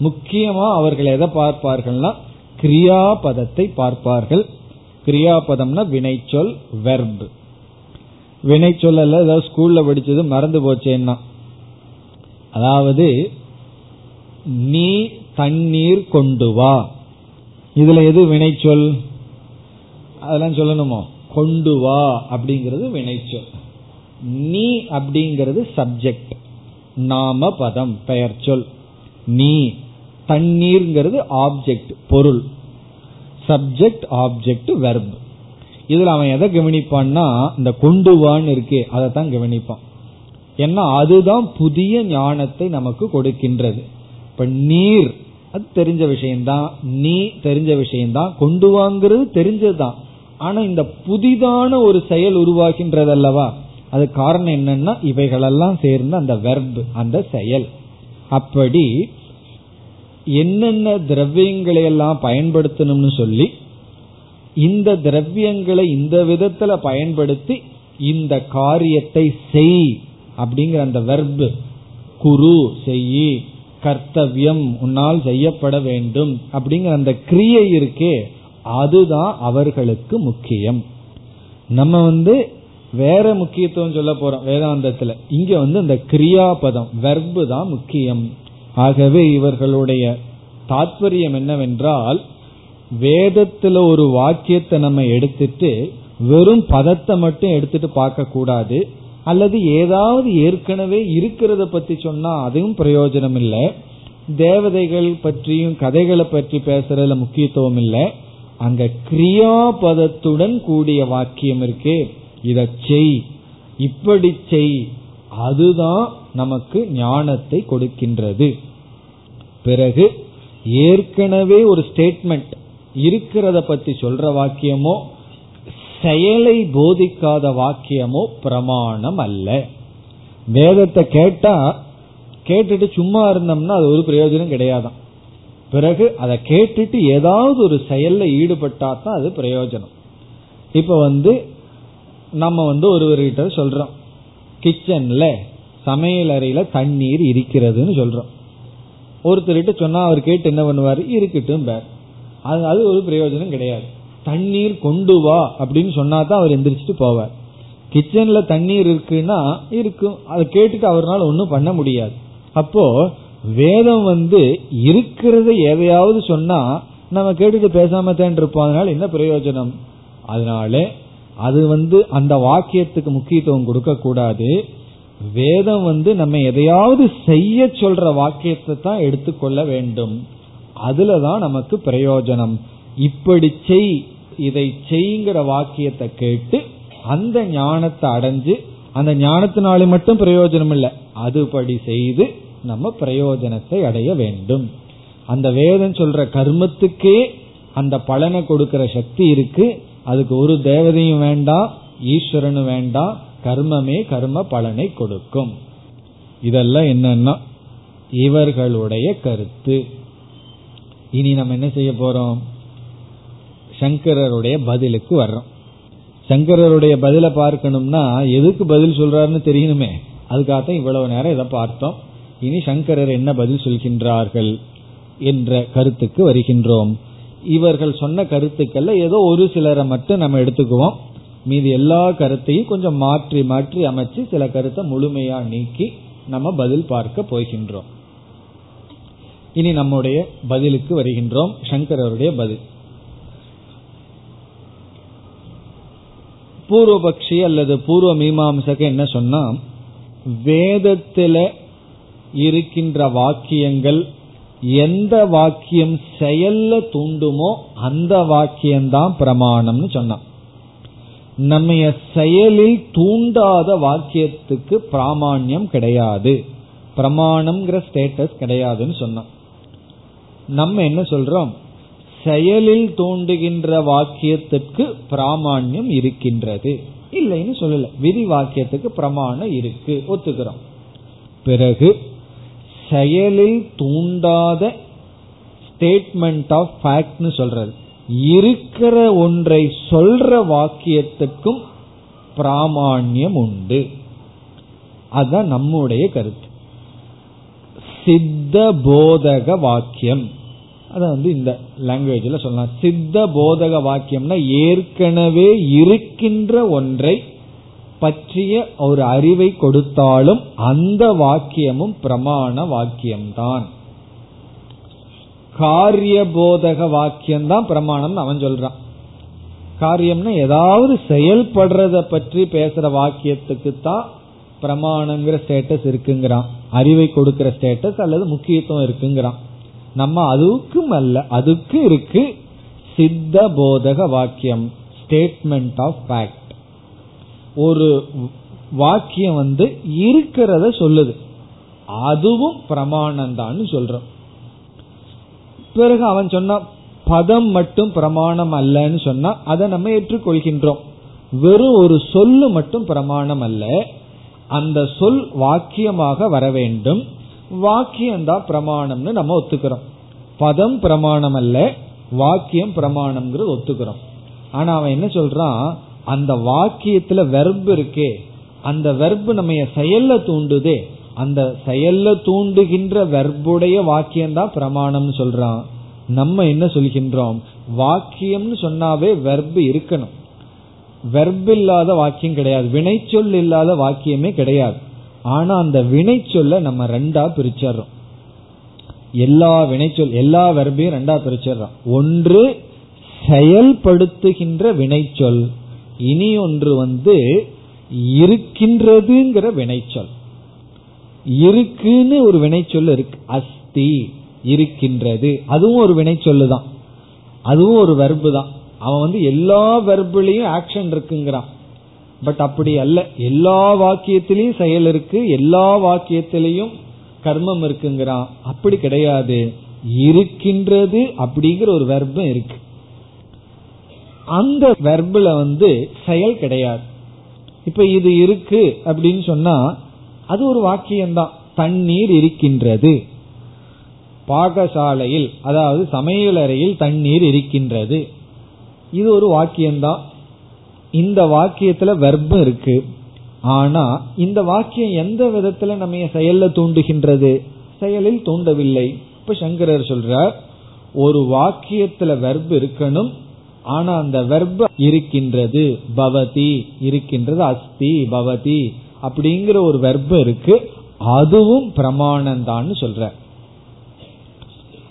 [0.00, 2.14] முக்கியமா அவர்கள் எதை பார்ப்பார்கள்னா
[2.62, 4.46] கிரியாபதத்தை பார்ப்பார்கள்.
[5.06, 7.28] கிரியாபதம்னா வினைச்சொல் வெர்ப்
[8.44, 11.16] வினைச்சொல் அல்ல ஏதாவது ஸ்கூல்ல படிச்சது மறந்து போச்சேன்னா.
[12.52, 13.30] அதாவது
[14.46, 15.08] நீ
[15.38, 16.90] தண்ணீர் கொண்டு வா.
[17.76, 18.98] இதுல எது வினைச்சொல்?
[20.20, 21.04] அதெல்லாம் சொல்லணுமோ?
[21.34, 23.48] கொண்டு வா அப்படிங்கிறது வினைச்சொல்.
[24.22, 26.32] நீ அப்படிங்கிறது சப்ஜெக்ட்.
[26.96, 28.66] நாம பதம் பெயர் சொல்.
[29.26, 29.74] நீ
[30.28, 32.42] தண்ணீர்ங்கிறது ஆப்ஜெக்ட் பொருள்.
[33.48, 35.16] சப்ஜெக்ட் ஆப்ஜெக்ட் வெர்ப்
[35.88, 39.82] இதுல அவன் எதை கவனிப்பான்னா இந்த கொண்டு வான்னு இருக்கே அதை தான் கவனிப்பான்.
[40.56, 43.82] ஏன்னா அதுதான் புதிய ஞானத்தை நமக்கு கொடுக்கின்றது.
[44.30, 45.14] இப்ப நீர்
[45.52, 46.70] அது தெரிஞ்ச விஷயம்தான்.
[46.82, 48.34] நீ தெரிஞ்ச விஷயம்தான்.
[48.38, 49.94] கொண்டு வாங்கிறது தெரிஞ்சதுதான்.
[50.38, 53.54] ஆனா இந்த புதிதான ஒரு செயல் உருவாகின்றது அல்லவா
[53.90, 57.66] அது காரணம் என்னன்னா இவைகளெல்லாம் சேர்ந்து அந்த வெர்ப் அந்த செயல்.
[58.28, 59.08] அப்படி
[60.24, 63.50] என்னென்ன திரவியங்களை எல்லாம் பயன்படுத்தணும்னு சொல்லி
[64.54, 67.62] இந்த திரவியங்களை இந்த விதத்துல பயன்படுத்தி
[67.98, 70.00] இந்த காரியத்தை செய்
[70.38, 71.50] அப்படிங்கிற அந்த வெர்பு
[72.18, 73.38] குரு செய்யி
[73.84, 78.14] கர்த்தவியம் உன்னால் செய்யப்பட வேண்டும் அப்படிங்கிற அந்த கிரியை இருக்கே
[78.80, 80.80] அதுதான் அவர்களுக்கு முக்கியம்.
[81.68, 82.34] நம்ம வந்து
[82.92, 85.14] வேற முக்கியத்துவம் சொல்ல போறோம் வேதாந்தத்துல.
[85.28, 88.24] இங்க வந்து அந்த கிரியாபதம் வெர்பு தான் முக்கியம்.
[88.74, 90.04] ஆகவே இவர்களுடைய
[90.68, 92.20] தாற்பயம் என்னவென்றால்
[93.00, 95.70] வேதத்துல ஒரு வாக்கியத்தை நம்ம எடுத்துட்டு
[96.30, 98.78] வெறும் பதத்தை மட்டும் எடுத்துட்டு பார்க்க கூடாது
[99.28, 103.70] அல்லது ஏதாவது ஏற்கனவே இருக்கிறத பத்தி சொன்னா அதுவும் பிரயோஜனம் இல்லை
[104.36, 108.04] தேவதைகள் பற்றியும் கதைகளை பற்றி பேசுறதுல முக்கியத்துவம் இல்லை.
[108.58, 111.98] அங்க கிரியாபதத்துடன் கூடிய வாக்கியம் இருக்கே.
[112.42, 113.22] இத செய்.
[113.78, 114.88] இப்படி செய்.
[115.28, 118.58] அதுதான் நமக்கு ஞானத்தை கொடுக்கின்றது.
[119.64, 120.06] பிறகு
[120.66, 122.52] ஏற்கனவே ஒரு ஸ்டேட்மெண்ட்
[122.96, 124.94] இருக்கிறத பத்தி சொல்ற வாக்கியமோ
[126.02, 129.64] செயலை போதிக்காத வாக்கியமோ பிரமாணம் அல்ல
[130.46, 131.82] வேதத்தை கேட்டா
[132.46, 134.96] கேட்டுட்டு சும்மா இருந்தோம்னா அது ஒரு பிரயோஜனம் கிடையாதான்.
[135.70, 139.94] பிறகு அதை கேட்டுட்டு ஏதாவது ஒரு செயல்ல ஈடுபட்டா தான் அது பிரயோஜனம்.
[140.72, 141.44] இப்ப வந்து
[142.32, 143.92] நம்ம வந்து ஒருவர்கிட்ட சொல்றோம்.
[144.62, 145.32] கிச்சன்ல
[145.84, 148.30] சமையல் அறையில தண்ணீர் இருக்கிறதுன்னு சொல்றோம்.
[149.24, 151.08] ஒருத்தர்கிட்ட சொன்னா அவர் கேட்டு என்ன பண்ணுவாரு?
[151.08, 151.86] இருக்கட்டும் பேர்
[152.42, 153.96] அது அது ஒரு பிரயோஜனம் கிடையாது.
[154.24, 157.32] தண்ணீர் கொண்டு வா அப்படின்னு சொன்னா தான் அவர் எந்திரிச்சிட்டு போவார்.
[157.92, 160.16] கிச்சன்ல தண்ணீர் இருக்குன்னா இருக்கும்.
[160.26, 162.12] அதை கேட்டுட்டு அவரால் ஒன்றும் பண்ண முடியாது.
[162.52, 163.10] அப்போ
[163.54, 168.64] வேதம் வந்து இருக்கிறத எதையாவது சொன்னா நம்ம கேட்டுட்டு பேசாம தான் இருப்போம்.
[168.64, 169.70] அதனால என்ன பிரயோஜனம்?
[170.26, 170.86] அதனால
[171.36, 174.64] அது வந்து அந்த வாக்கியத்துக்கு முக்கியத்துவம் கொடுக்க கூடாது.
[175.34, 180.26] வேதம் வந்து நம்ம எதையாவது செய்ய சொல்ற வாக்கியத்தை தான் எடுத்துக்கொள்ள வேண்டும்.
[180.88, 182.60] அதுலதான் நமக்கு பிரயோஜனம்.
[182.98, 183.92] இப்படி செய்
[184.36, 186.58] இதை செய்ங்கிற வாக்கியத்தை கேட்டு
[187.04, 188.54] அந்த ஞானத்தை அடைஞ்சு
[188.92, 190.90] அந்த ஞானத்தினாலே மட்டும் பிரயோஜனம் இல்லை
[191.26, 192.24] அதுபடி செய்து
[192.62, 194.64] நம்ம பிரயோஜனத்தை அடைய வேண்டும்.
[195.26, 197.18] அந்த வேதம் சொல்ற கர்மத்துக்கே
[197.74, 199.66] அந்த பலனை கொடுக்கிற சக்தி இருக்கு.
[200.04, 201.68] அதுக்கு ஒரு தேவதையும் வேண்டாம்
[202.14, 205.52] ஈஸ்வரனும் வேண்டாம் கர்மமே கர்ம பலனை கொடுக்கும்.
[206.42, 207.34] இதெல்லாம் என்னன்னா
[208.10, 209.84] இவர்களுடைய கருத்து.
[211.10, 212.38] இனி நம்ம என்ன செய்ய போறோம்?
[213.80, 215.48] சங்கரருடைய பதிலுக்கு வர்றோம்.
[216.28, 219.90] சங்கரருடைய பதில பார்க்கணும்னா எதுக்கு பதில் சொல்றாருன்னு தெரியணுமே.
[220.30, 221.94] அதுக்காகத்தான் இவ்வளவு நேரம் இதை பார்த்தோம்.
[222.40, 224.50] இனி சங்கரர் என்ன பதில் சொல்கின்றார்கள்
[225.18, 226.90] என்ற கருத்துக்கு வருகின்றோம்.
[227.44, 230.96] இவர்கள் சொன்ன கருத்துக்கள்ல ஏதோ ஒரு சிலரை மட்டும் நம்ம எடுத்துக்குவோம்.
[231.44, 235.86] மீதி எல்லா கருத்தையும் கொஞ்சம் மாற்றி மாற்றி அமைச்சு சில கருத்தை முழுமையா நீக்கி
[236.28, 237.88] நம்ம பதில் பார்க்க போகின்றோம்.
[239.54, 241.52] இனி நம்முடைய பதிலுக்கு வருகின்றோம்.
[241.70, 242.64] சங்கரருடைய பதில்.
[246.68, 249.54] பூர்வபக்ஷி அல்லது பூர்வ மீமாம்சக என்ன சொன்னா
[250.44, 251.46] வேதத்தில்
[252.32, 254.00] இருக்கின்ற வாக்கியங்கள்
[254.60, 260.24] எந்த வாக்கியம் செயல்ல தூண்டுமோ அந்த வாக்கியம்தான் பிரமாணம்னு சொன்னான்
[261.36, 266.44] நம்ம செயலில் தூண்டாத வாக்கியத்துக்கு பிராமான்யம் கிடையாது.
[266.96, 269.28] பிரமாணம்ங்கிற ஸ்டேட்டஸ் கிடையாதுன்னு சொன்னோம்
[270.46, 271.50] நம்ம என்ன சொல்றோம்?
[272.24, 276.82] செயலில் தோண்டுகின்ற வாக்கியத்துக்கு பிராமான்யம் இருக்கின்றது.
[277.12, 277.90] இல்லைன்னு சொல்லல.
[278.00, 280.04] விதி வாக்கியத்துக்கு பிரமாணம் இருக்கு.
[280.08, 280.60] ஒத்துக்கிறோம்.
[281.44, 281.96] பிறகு
[282.90, 284.72] செயலில் தூண்டாத
[285.68, 287.74] ஸ்டேட்மெண்ட் ஆஃப் ஃபேக்ட்னு சொல்றது.
[288.08, 291.60] இருக்கிற ஒன்றை சொல்ற வாக்கியத்துக்கும்
[292.36, 293.86] பிராமான்யம் உண்டு.
[295.08, 296.46] அதுதான் நம்முடைய கருத்து.
[298.04, 300.28] சித்த போதக வாக்கியம்.
[300.94, 301.50] அதை வந்து இந்த
[301.88, 302.74] லாங்குவேஜில் சொல்லலாம்.
[302.82, 304.36] சித்த போதக வாக்கியம்னா
[304.66, 305.48] ஏற்கனவே
[305.80, 307.14] இருக்கின்ற ஒன்றை
[308.02, 308.52] பற்றிய
[308.86, 313.64] ஒரு அறிவை கொடுத்தாலும் அந்த வாக்கியமும் பிரமாண வாக்கியம்தான்.
[315.58, 318.76] காரிய போதக வாக்கியம் தான் பிரமாணம் அவன் சொல்றான்.
[319.80, 324.06] காரியம்னா ஏதாவது செயல்படுறத பற்றி பேசுற வாக்கியத்துக்கு தான்
[324.62, 326.46] பிரமாணங்கிற ஸ்டேட்டஸ் இருக்குங்கிறான்.
[326.70, 329.38] அறிவை கொடுக்கிற ஸ்டேட்டஸ் அல்லது முக்கியத்துவம் இருக்குங்கிறான்.
[329.98, 332.22] நம்ம அதுக்கும் அல்ல அதுக்கு இருக்கு
[332.96, 334.64] சித்த போதக வாக்கியம்
[334.98, 336.50] ஸ்டேட்மெண்ட் ஆஃப் ஃபேக்ட்
[337.66, 337.88] ஒரு
[338.72, 339.64] வாக்கியம் வந்து
[340.06, 341.12] இருக்கிறத சொல்லுது.
[342.10, 344.06] அதுவும் பிரமாணம் தான் சொல்றோம்.
[345.74, 346.56] பிறகு அவன் சொன்னா
[347.04, 350.82] பதம் மட்டும் பிரமாணம் அல்லன்னு சொன்னா அதை நம்ம ஏற்றுக்கொள்கின்றோம்.
[351.44, 353.64] வெறும் ஒரு சொல்லு மட்டும் பிரமாணம் அல்ல.
[354.48, 357.02] அந்த சொல் வாக்கியமாக வர வேண்டும்.
[357.50, 359.82] வாக்கியம் தான் பிரமாணம்னு நம்ம ஒத்துக்கிறோம்.
[360.38, 361.74] பதம் பிரமாணம் அல்ல
[362.10, 364.00] வாக்கியம் பிரமாணம்ங்கிறது ஒத்துக்கிறோம்.
[364.50, 365.76] ஆனா அவன் என்ன சொல்றான்?
[366.04, 368.12] அந்த வாக்கியத்துல வெர்பு இருக்கே
[368.62, 370.82] அந்த வெர்பு நம்ம செயல்ல தூண்டுதே
[371.14, 375.62] அந்த செயல்ல தூண்டுகின்ற வெர்புடைய வாக்கியம் தான் பிரமாணம்னு சொல்றான்.
[376.08, 377.40] நம்ம என்ன சொல்கின்றோம்?
[377.78, 380.16] வாக்கியம்னு சொன்னாவே வெர்பு இருக்கணும்.
[381.12, 382.68] வெர்பு இல்லாத வாக்கியம் கிடையாது.
[382.72, 384.86] வினைச்சொல் இல்லாத வாக்கியமே கிடையாது.
[385.34, 387.92] ஆனா அந்த வினைச்சொல்ல நம்ம ரெண்டா பிரிச்சிடறோம்
[389.24, 392.42] எல்லா வினைச்சொல் எல்லா வெர்பையும் ரெண்டா பிரிச்சிடறோம் ஒன்று
[393.28, 395.40] செயல்படுத்துகின்ற வினைச்சொல்
[396.10, 397.14] இனி ஒன்று வந்து
[398.18, 400.10] இருக்கின்றதுங்கிற வினைச்சொல்.
[401.44, 403.18] இருக்குன்னு ஒரு வினைச்சொல் இருக்கு.
[403.36, 403.86] அஸ்தி
[404.52, 405.30] இருக்கின்றது.
[405.46, 406.66] அதுவும் ஒரு வினைச்சொல்லு தான்
[407.42, 411.48] அதுவும் ஒரு வெர்பு தான் அவன் வந்து எல்லா வெர்புலையும் ஆக்ஷன் இருக்குங்கிறான்.
[412.24, 413.06] பட் அப்படி அல்ல.
[413.16, 416.70] எல்லா வாக்கியத்திலையும் செயல் இருக்கு எல்லா வாக்கியத்திலையும்
[417.24, 418.26] கர்மம் இருக்குங்கிறான்.
[418.42, 419.52] அப்படி கிடையாது.
[419.96, 422.56] இருக்கின்றது அப்படிங்கிற ஒரு வெர்பம் இருக்கு.
[424.26, 426.82] அந்த வர்பில் வந்து செயல் கிடையாது.
[427.64, 429.78] இப்ப இது இருக்கு அப்படின்னு சொன்னா
[430.26, 431.28] அது ஒரு வாக்கியம்தான்.
[431.54, 433.02] தண்ணீர் இருக்கின்றது.
[434.28, 438.08] பாகசாலையில் அதாவது சமையலறையில் தண்ணீர் இருக்கின்றது.
[438.92, 439.98] இது ஒரு வாக்கியம்தான்.
[440.90, 442.84] இந்த வாக்கியத்துல வெர்பம் இருக்கு.
[443.42, 447.38] ஆனா இந்த வாக்கியம் எந்த விதத்துல நம்ம செயல்ல தூண்டுகின்றது?
[447.78, 448.86] செயலில் தூண்டவில்லை.
[449.20, 450.32] இப்ப சங்கரர் சொல்றார்
[450.94, 453.12] ஒரு வாக்கியத்துல வர்பு இருக்கணும்
[453.62, 458.72] ஆனா அந்த வர்ப இருக்கின்றது பவதி இருக்கின்றது அஸ்தி பவதி
[459.02, 460.70] அப்படிங்கிற ஒரு வர்பம் இருக்கு.
[460.98, 463.10] அதுவும் பிரமாணம் தான் சொல்ற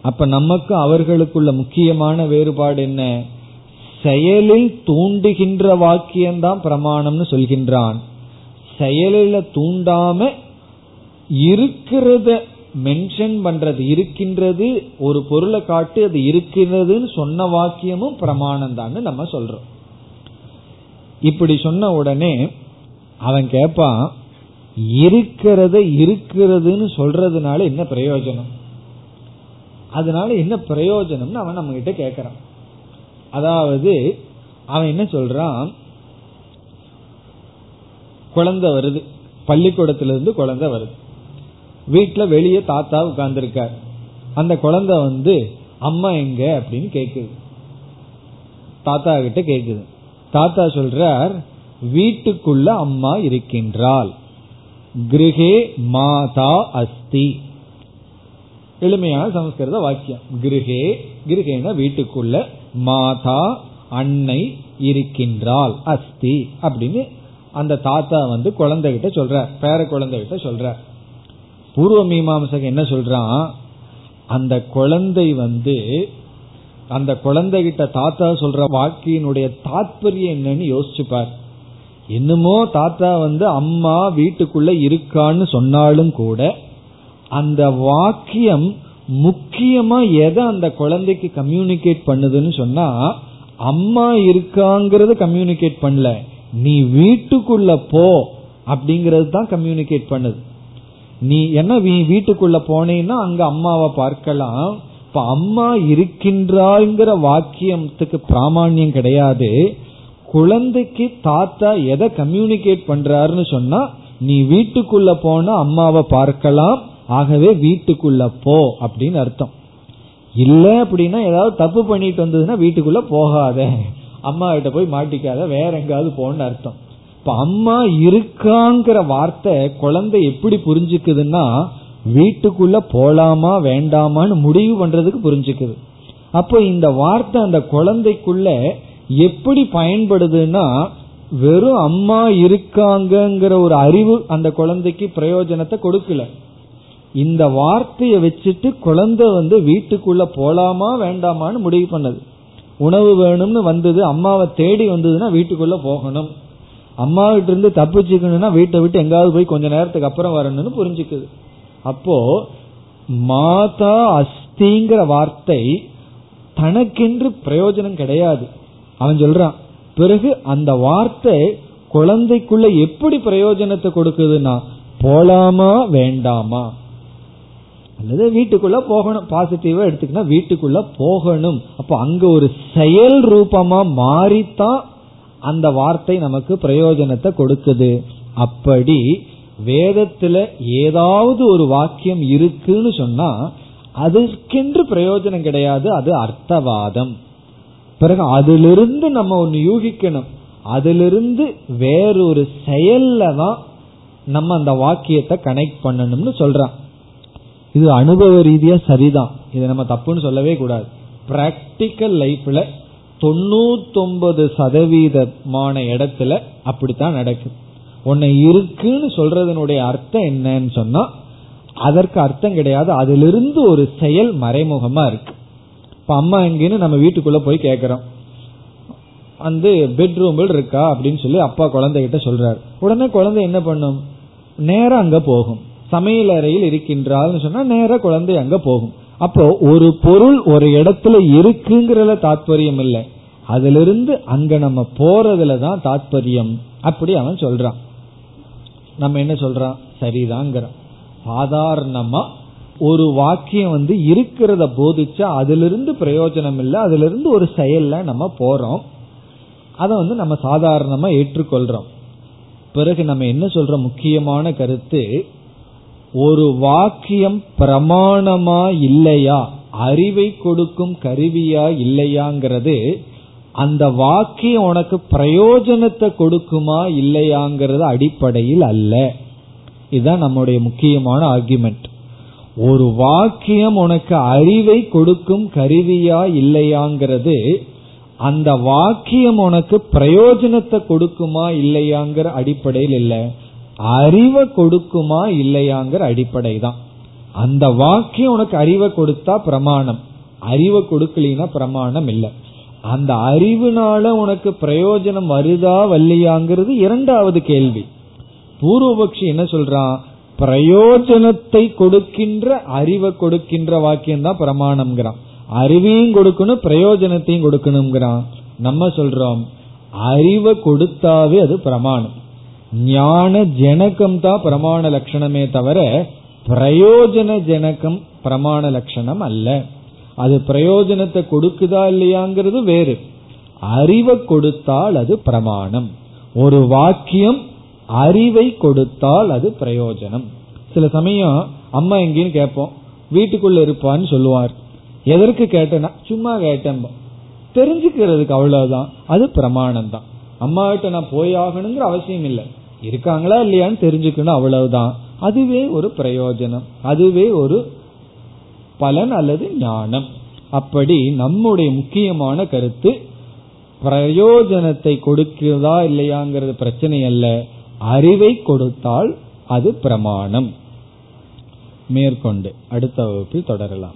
[0.02, 3.24] அப்ப நமக்கு அவர்களுக்குள்ள முக்கியமான வேறுபாடு என்ன?
[4.04, 7.96] செயலில் தூண்டுகின்ற வாக்கியம்தான் பிரமாணம்னு சொல்கின்றான்.
[8.80, 10.30] செயலில தூண்டாம
[11.30, 12.40] இருக்கிறத
[12.84, 19.66] மென்ஷன் பண்றது இருக்கின்றது ஒரு பொருளை காட்டி அது இருக்கிறதுன்னு சொன்ன வாக்கியமும் பிரமாணம் தான் நம்ம சொல்றோம்.
[21.22, 22.48] இப்படி சொன்ன உடனே
[23.18, 24.12] அவன் கேட்பான்
[24.78, 28.52] இருக்கிறத இருக்கிறதுன்னு சொல்றதுனால என்ன பிரயோஜனம்?
[29.92, 32.38] அதனால என்ன பிரயோஜனம்னு அவன் நம்ம கிட்ட கேக்குறான்.
[33.32, 34.18] அதாவது
[34.66, 35.74] அவன் என்ன சொல்றான்?
[38.34, 39.04] குழந்தை வருது.
[39.46, 40.90] பள்ளிக்கூடத்திலிருந்து குழந்தை வருது.
[41.92, 43.72] வீட்டுல வெளியே தாத்தா உட்கார்ந்துருக்கார்.
[44.34, 46.64] அந்த குழந்தை வந்து அம்மா எங்க?
[46.64, 47.30] அப்படின்னு கேக்குது.
[48.84, 49.84] தாத்தா கிட்ட கேக்குது.
[50.32, 51.44] தாத்தா சொல்றார்
[51.94, 54.10] வீட்டுக்குள்ள அம்மா இருக்கின்றாள்.
[55.10, 57.40] கிரகே மாதா அஸ்தி.
[58.80, 60.20] எளிமையான சமஸ்கிருத வாக்கியம்.
[60.42, 60.96] கிரகே
[61.28, 62.48] கிரகேன வீட்டுக்குள்ள
[62.78, 65.74] மாதா அன்னை இருக்கின்றாள்.
[65.84, 67.08] அஸ்தி அப்படின்னு
[67.52, 70.76] அந்த தாத்தா வந்து குழந்தைகிட்ட சொல்ற பேர குழந்தைகிட்ட சொல்ற.
[71.76, 73.50] பூர்வ மீமாசகம் என்ன சொல்றான்?
[74.28, 76.10] அந்த குழந்தை வந்து
[76.88, 81.28] அந்த குழந்தைகிட்ட தாத்தா சொல்ற வாக்கியினுடைய தாற்பயம் என்னன்னு யோசிச்சுப்பார்.
[82.08, 86.56] என்னமோ தாத்தா வந்து அம்மா வீட்டுக்குள்ள இருக்கான்னு சொன்னாலும் கூட
[87.30, 88.76] அந்த வாக்கியம்
[89.24, 92.88] முக்கியமா எதை அந்த குழந்தைக்கு கம்யூனிகேட் பண்ணுதுன்னு சொன்னா
[93.72, 96.10] அம்மா இருக்காங்கிறத கம்யூனிகேட் பண்ணல.
[96.64, 98.08] நீ வீட்டுக்குள்ள போ
[98.74, 100.40] அப்படிங்கறது தான் கம்யூனிகேட் பண்ணுது.
[101.30, 104.66] நீ என்ன நீ வீட்டுக்குள்ள போனேன்னா அங்க அம்மாவை பார்க்கலாம்.
[105.08, 109.52] இப்ப அம்மா இருக்கின்றாங்கிற வாக்கியத்துக்கு பிராமணியம் கிடையாது.
[110.34, 113.80] குழந்தைக்கு தாத்தா எதை கம்யூனிகேட் பண்றாருன்னு சொன்னா
[114.28, 116.78] நீ வீட்டுக்குள்ள போனா அம்மாவை பார்க்கலாம்.
[117.08, 119.50] ஆகவே வீட்டுக்குள்ள போ அப்படின்னு அர்த்தம்.
[120.36, 123.70] இல்ல அப்படின்னா ஏதாவது தப்பு பண்ணிட்டு வந்ததுன்னா வீட்டுக்குள்ள போகாத.
[124.22, 125.48] அம்மா கிட்ட போய் மாட்டிக்காத.
[125.48, 126.74] வேற எங்காவது போன்னு அர்த்தம்.
[127.20, 131.68] இப்ப அம்மா இருக்காங்கிற வார்த்தை குழந்தை எப்படி புரிஞ்சுக்குதுன்னா
[132.16, 135.76] வீட்டுக்குள்ள போலாமா வேண்டாமான்னு முடிவு பண்றதுக்கு புரிஞ்சுக்குது.
[136.32, 138.74] அப்போ இந்த வார்த்தை அந்த குழந்தைக்குள்ள
[139.08, 140.88] எப்படி பயன்படுதுன்னா
[141.40, 146.24] வெறும் அம்மா இருக்காங்கிற ஒரு அறிவு அந்த குழந்தைக்கு பிரயோஜனத்தை கொடுக்கல.
[147.14, 152.20] இந்த வார்த்தையை வச்சுட்டு குழந்தை வந்து வீட்டுக்குள்ள போலாமா வேண்டாமான்னு முடிவு பண்ணது.
[152.78, 156.30] உணவு வேணும்னு வந்தது அம்மாவை தேடி வந்ததுன்னா வீட்டுக்குள்ள போகணும்.
[156.96, 161.26] அம்மா கிட்ட இருந்து தப்பிச்சுக்கணும்னா வீட்டை விட்டு எங்காவது போய் கொஞ்ச நேரத்துக்கு அப்புறம் வரணும்னு புரிஞ்சுக்குது.
[161.84, 162.48] அப்போ
[163.08, 165.90] மாதா அஸ்திங்கிற வார்த்தை
[166.56, 168.48] தனக்கென்று பிரயோஜனம் கிடையாது.
[168.98, 169.56] அவன் சொல்றான்
[169.96, 171.38] பிறகு அந்த வார்த்தை
[171.94, 174.60] குழந்தைக்குள்ள எப்படி பிரயோஜனத்தை கொடுக்குதுன்னா
[175.02, 176.74] போலாமா வேண்டாமா?
[178.00, 179.28] அல்லது வீட்டுக்குள்ள போகணும்.
[179.30, 181.62] பாசிட்டிவா எடுத்துக்கினா வீட்டுக்குள்ள போகணும்.
[181.78, 184.80] அப்ப அங்க ஒரு செயல் ரூபமா மாறித்தான்
[185.40, 188.04] அந்த வார்த்தை நமக்கு பிரயோஜனத்தை கொடுக்குது.
[188.34, 189.28] அப்படி
[189.66, 193.52] வேதத்துல ஏதாவது ஒரு வாக்கியம் இருக்குன்னு சொன்னா
[193.92, 195.94] அதற்கென்று பிரயோஜனம் கிடையாது.
[195.94, 197.14] அது அர்த்தவாதம்.
[198.00, 200.28] பிறகு அதிலிருந்து நம்ம ஒன்னு யூகிக்கணும்.
[200.64, 203.58] அதிலிருந்து வேறொரு செயல்ல தான்
[204.26, 206.76] நம்ம அந்த வாக்கியத்தை கனெக்ட் பண்ணணும்னு சொல்றான்.
[207.78, 209.32] இது அனுபவ ரீதியா சரிதான்.
[209.54, 210.86] இதை நம்ம தப்புன்னு சொல்லவே கூடாது.
[211.30, 212.64] பிராக்டிக்கல் லைஃப்ல
[213.22, 217.56] தொண்ணூத்தொன்பது சதவீதமான இடத்துல அப்படித்தான் நடக்குது.
[218.04, 221.04] உன்னை இருக்குன்னு சொல்றதனுடைய அர்த்தம் என்னன்னு சொன்னா
[221.74, 222.92] அதற்கு அர்த்தம் கிடையாது.
[222.92, 225.34] அதிலிருந்து ஒரு செயல் மறைமுகமா இருக்கு.
[226.00, 228.04] இப்ப அம்மா எங்கேன்னு நம்ம வீட்டுக்குள்ள போய் கேக்குறோம்.
[229.38, 232.58] வந்து பெட்ரூமில் இருக்கா அப்படின்னு சொல்லி அப்பா குழந்தைகிட்ட சொல்றாரு.
[232.80, 234.02] உடனே குழந்தை என்ன பண்ணும்?
[234.58, 235.67] நேரம் அங்க போகும்.
[235.90, 238.94] சமையல் அறையில் இருக்கின்றாள்னு சொன்னா நேர குழந்தை அங்க போகும்.
[239.18, 243.08] அப்போ ஒரு பொருள் ஒரு இடத்துல இருக்குங்கிறத தாத்பரியம் இல்லை.
[243.48, 246.58] அதிலிருந்து அங்க நம்ம போறதுல தான் தாத்பரியம்.
[246.82, 247.78] அப்படி அவன் சொல்றான்.
[248.98, 249.76] நம்ம என்ன சொல்றான்?
[250.02, 250.76] சரிதாங்கிறான்.
[251.28, 252.28] சாதாரணமா
[252.80, 258.80] ஒரு வாக்கியம் வந்து இருக்கிறத போதிச்சா அதிலிருந்து பிரயோஜனம் இல்லை அதிலிருந்து ஒரு செயல்ல நம்ம போறோம்.
[259.78, 261.88] அதை வந்து நம்ம சாதாரணமா ஏற்றுக்கொள்றோம்.
[262.74, 265.26] பிறகு நம்ம என்ன சொல்ற முக்கியமான கருத்து
[266.26, 269.40] ஒரு வாக்கியம் பிரமாணமா இல்லையா?
[269.88, 272.78] அறிவை கொடுக்கும் கருவியா இல்லையாங்கிறது
[273.52, 278.94] அந்த வாக்கியம் உனக்கு பிரயோஜனத்தை கொடுக்குமா இல்லையாங்கிறது அடிப்படையில் அல்ல.
[279.90, 281.86] இதுதான் நம்முடைய முக்கியமான ஆர்குமெண்ட்
[282.58, 287.38] ஒரு வாக்கியம் உனக்கு அறிவை கொடுக்கும் கருவியா இல்லையாங்கிறது
[288.18, 293.22] அந்த வாக்கியம் உனக்கு பிரயோஜனத்தை கொடுக்குமா இல்லையாங்கிற அடிப்படையில் இல்லை.
[293.78, 296.76] அறிவை கொடுக்குமா இல்லையாங்கிற அடிப்படை தான்
[297.34, 300.00] அந்த வாக்கியம் உனக்கு அறிவை கொடுத்தா பிரமாணம்.
[300.40, 302.30] அறிவை கொடுக்கலினா பிரமாணம் இல்லை.
[302.82, 307.86] அந்த அறிவுனால உனக்கு பிரயோஜனம் வருதா வல்லையாங்கிறது இரண்டாவது கேள்வி.
[308.62, 310.00] பூர்வபக்ஷி என்ன சொல்றான்?
[310.40, 315.18] பிரயோஜனத்தை கொடுக்கின்ற அறிவை கொடுக்கின்ற வாக்கியம் தான் பிரமாணம்ங்கிறான்.
[315.56, 318.22] அறிவையும் கொடுக்கணும் பிரயோஜனத்தையும் கொடுக்கணுங்கிறான்
[318.60, 319.42] நம்ம சொல்றோம்
[319.92, 322.17] அறிவை கொடுத்தாவே அது பிரமாணம்.
[322.74, 326.10] ஞான ஜனகம் தான் பிரமாண லட்சணமே தவிர
[326.48, 329.64] பிரயோஜன ஜனகம் பிரமாண லட்சணம் அல்ல.
[330.16, 333.00] அது பிரயோஜனத்தை கொடுக்குதா இல்லையாங்கிறது வேறு.
[333.60, 335.92] அறிவை கொடுத்தால் அது பிரமாணம்.
[336.36, 337.42] ஒரு வாக்கியம்
[337.86, 340.24] அறிவை கொடுத்தால் அது பிரயோஜனம்.
[340.74, 342.72] சில சமயம் அம்மா எங்கேன்னு கேட்போம்.
[343.14, 344.52] வீட்டுக்குள்ள இருப்பான்னு சொல்லுவார்.
[345.04, 346.86] எதற்கு கேட்டேன்னா சும்மா கேட்டேன்.
[347.56, 348.90] தெரிஞ்சுக்கிறதுக்கு அவ்வளவுதான்.
[349.08, 350.02] அது பிரமாணம் தான்
[350.40, 352.44] அம்மா கிட்ட நான் போய் ஆகணுங்கிற அவசியம் இல்லை.
[352.82, 354.96] இருக்காங்களா இல்லையான்னு தெரிஞ்சுக்கணும் அவ்வளவுதான்.
[355.20, 356.64] அதுவே ஒரு பிரயோஜனம்.
[356.82, 357.72] அதுவே ஒரு
[358.78, 360.06] பலன் அல்லது ஞானம்.
[360.50, 362.90] அப்படி நம்முடைய முக்கியமான கருத்து
[363.84, 367.44] பிரயோஜனத்தை கொடுக்கிறதா இல்லையாங்கிறது பிரச்சனை அல்ல.
[367.78, 369.18] அறிவை கொடுத்தால்
[369.48, 370.54] அது பிரமாணம்.
[371.90, 373.96] மேற்கொண்டு அடுத்த வகுப்பில் தொடரலாம்.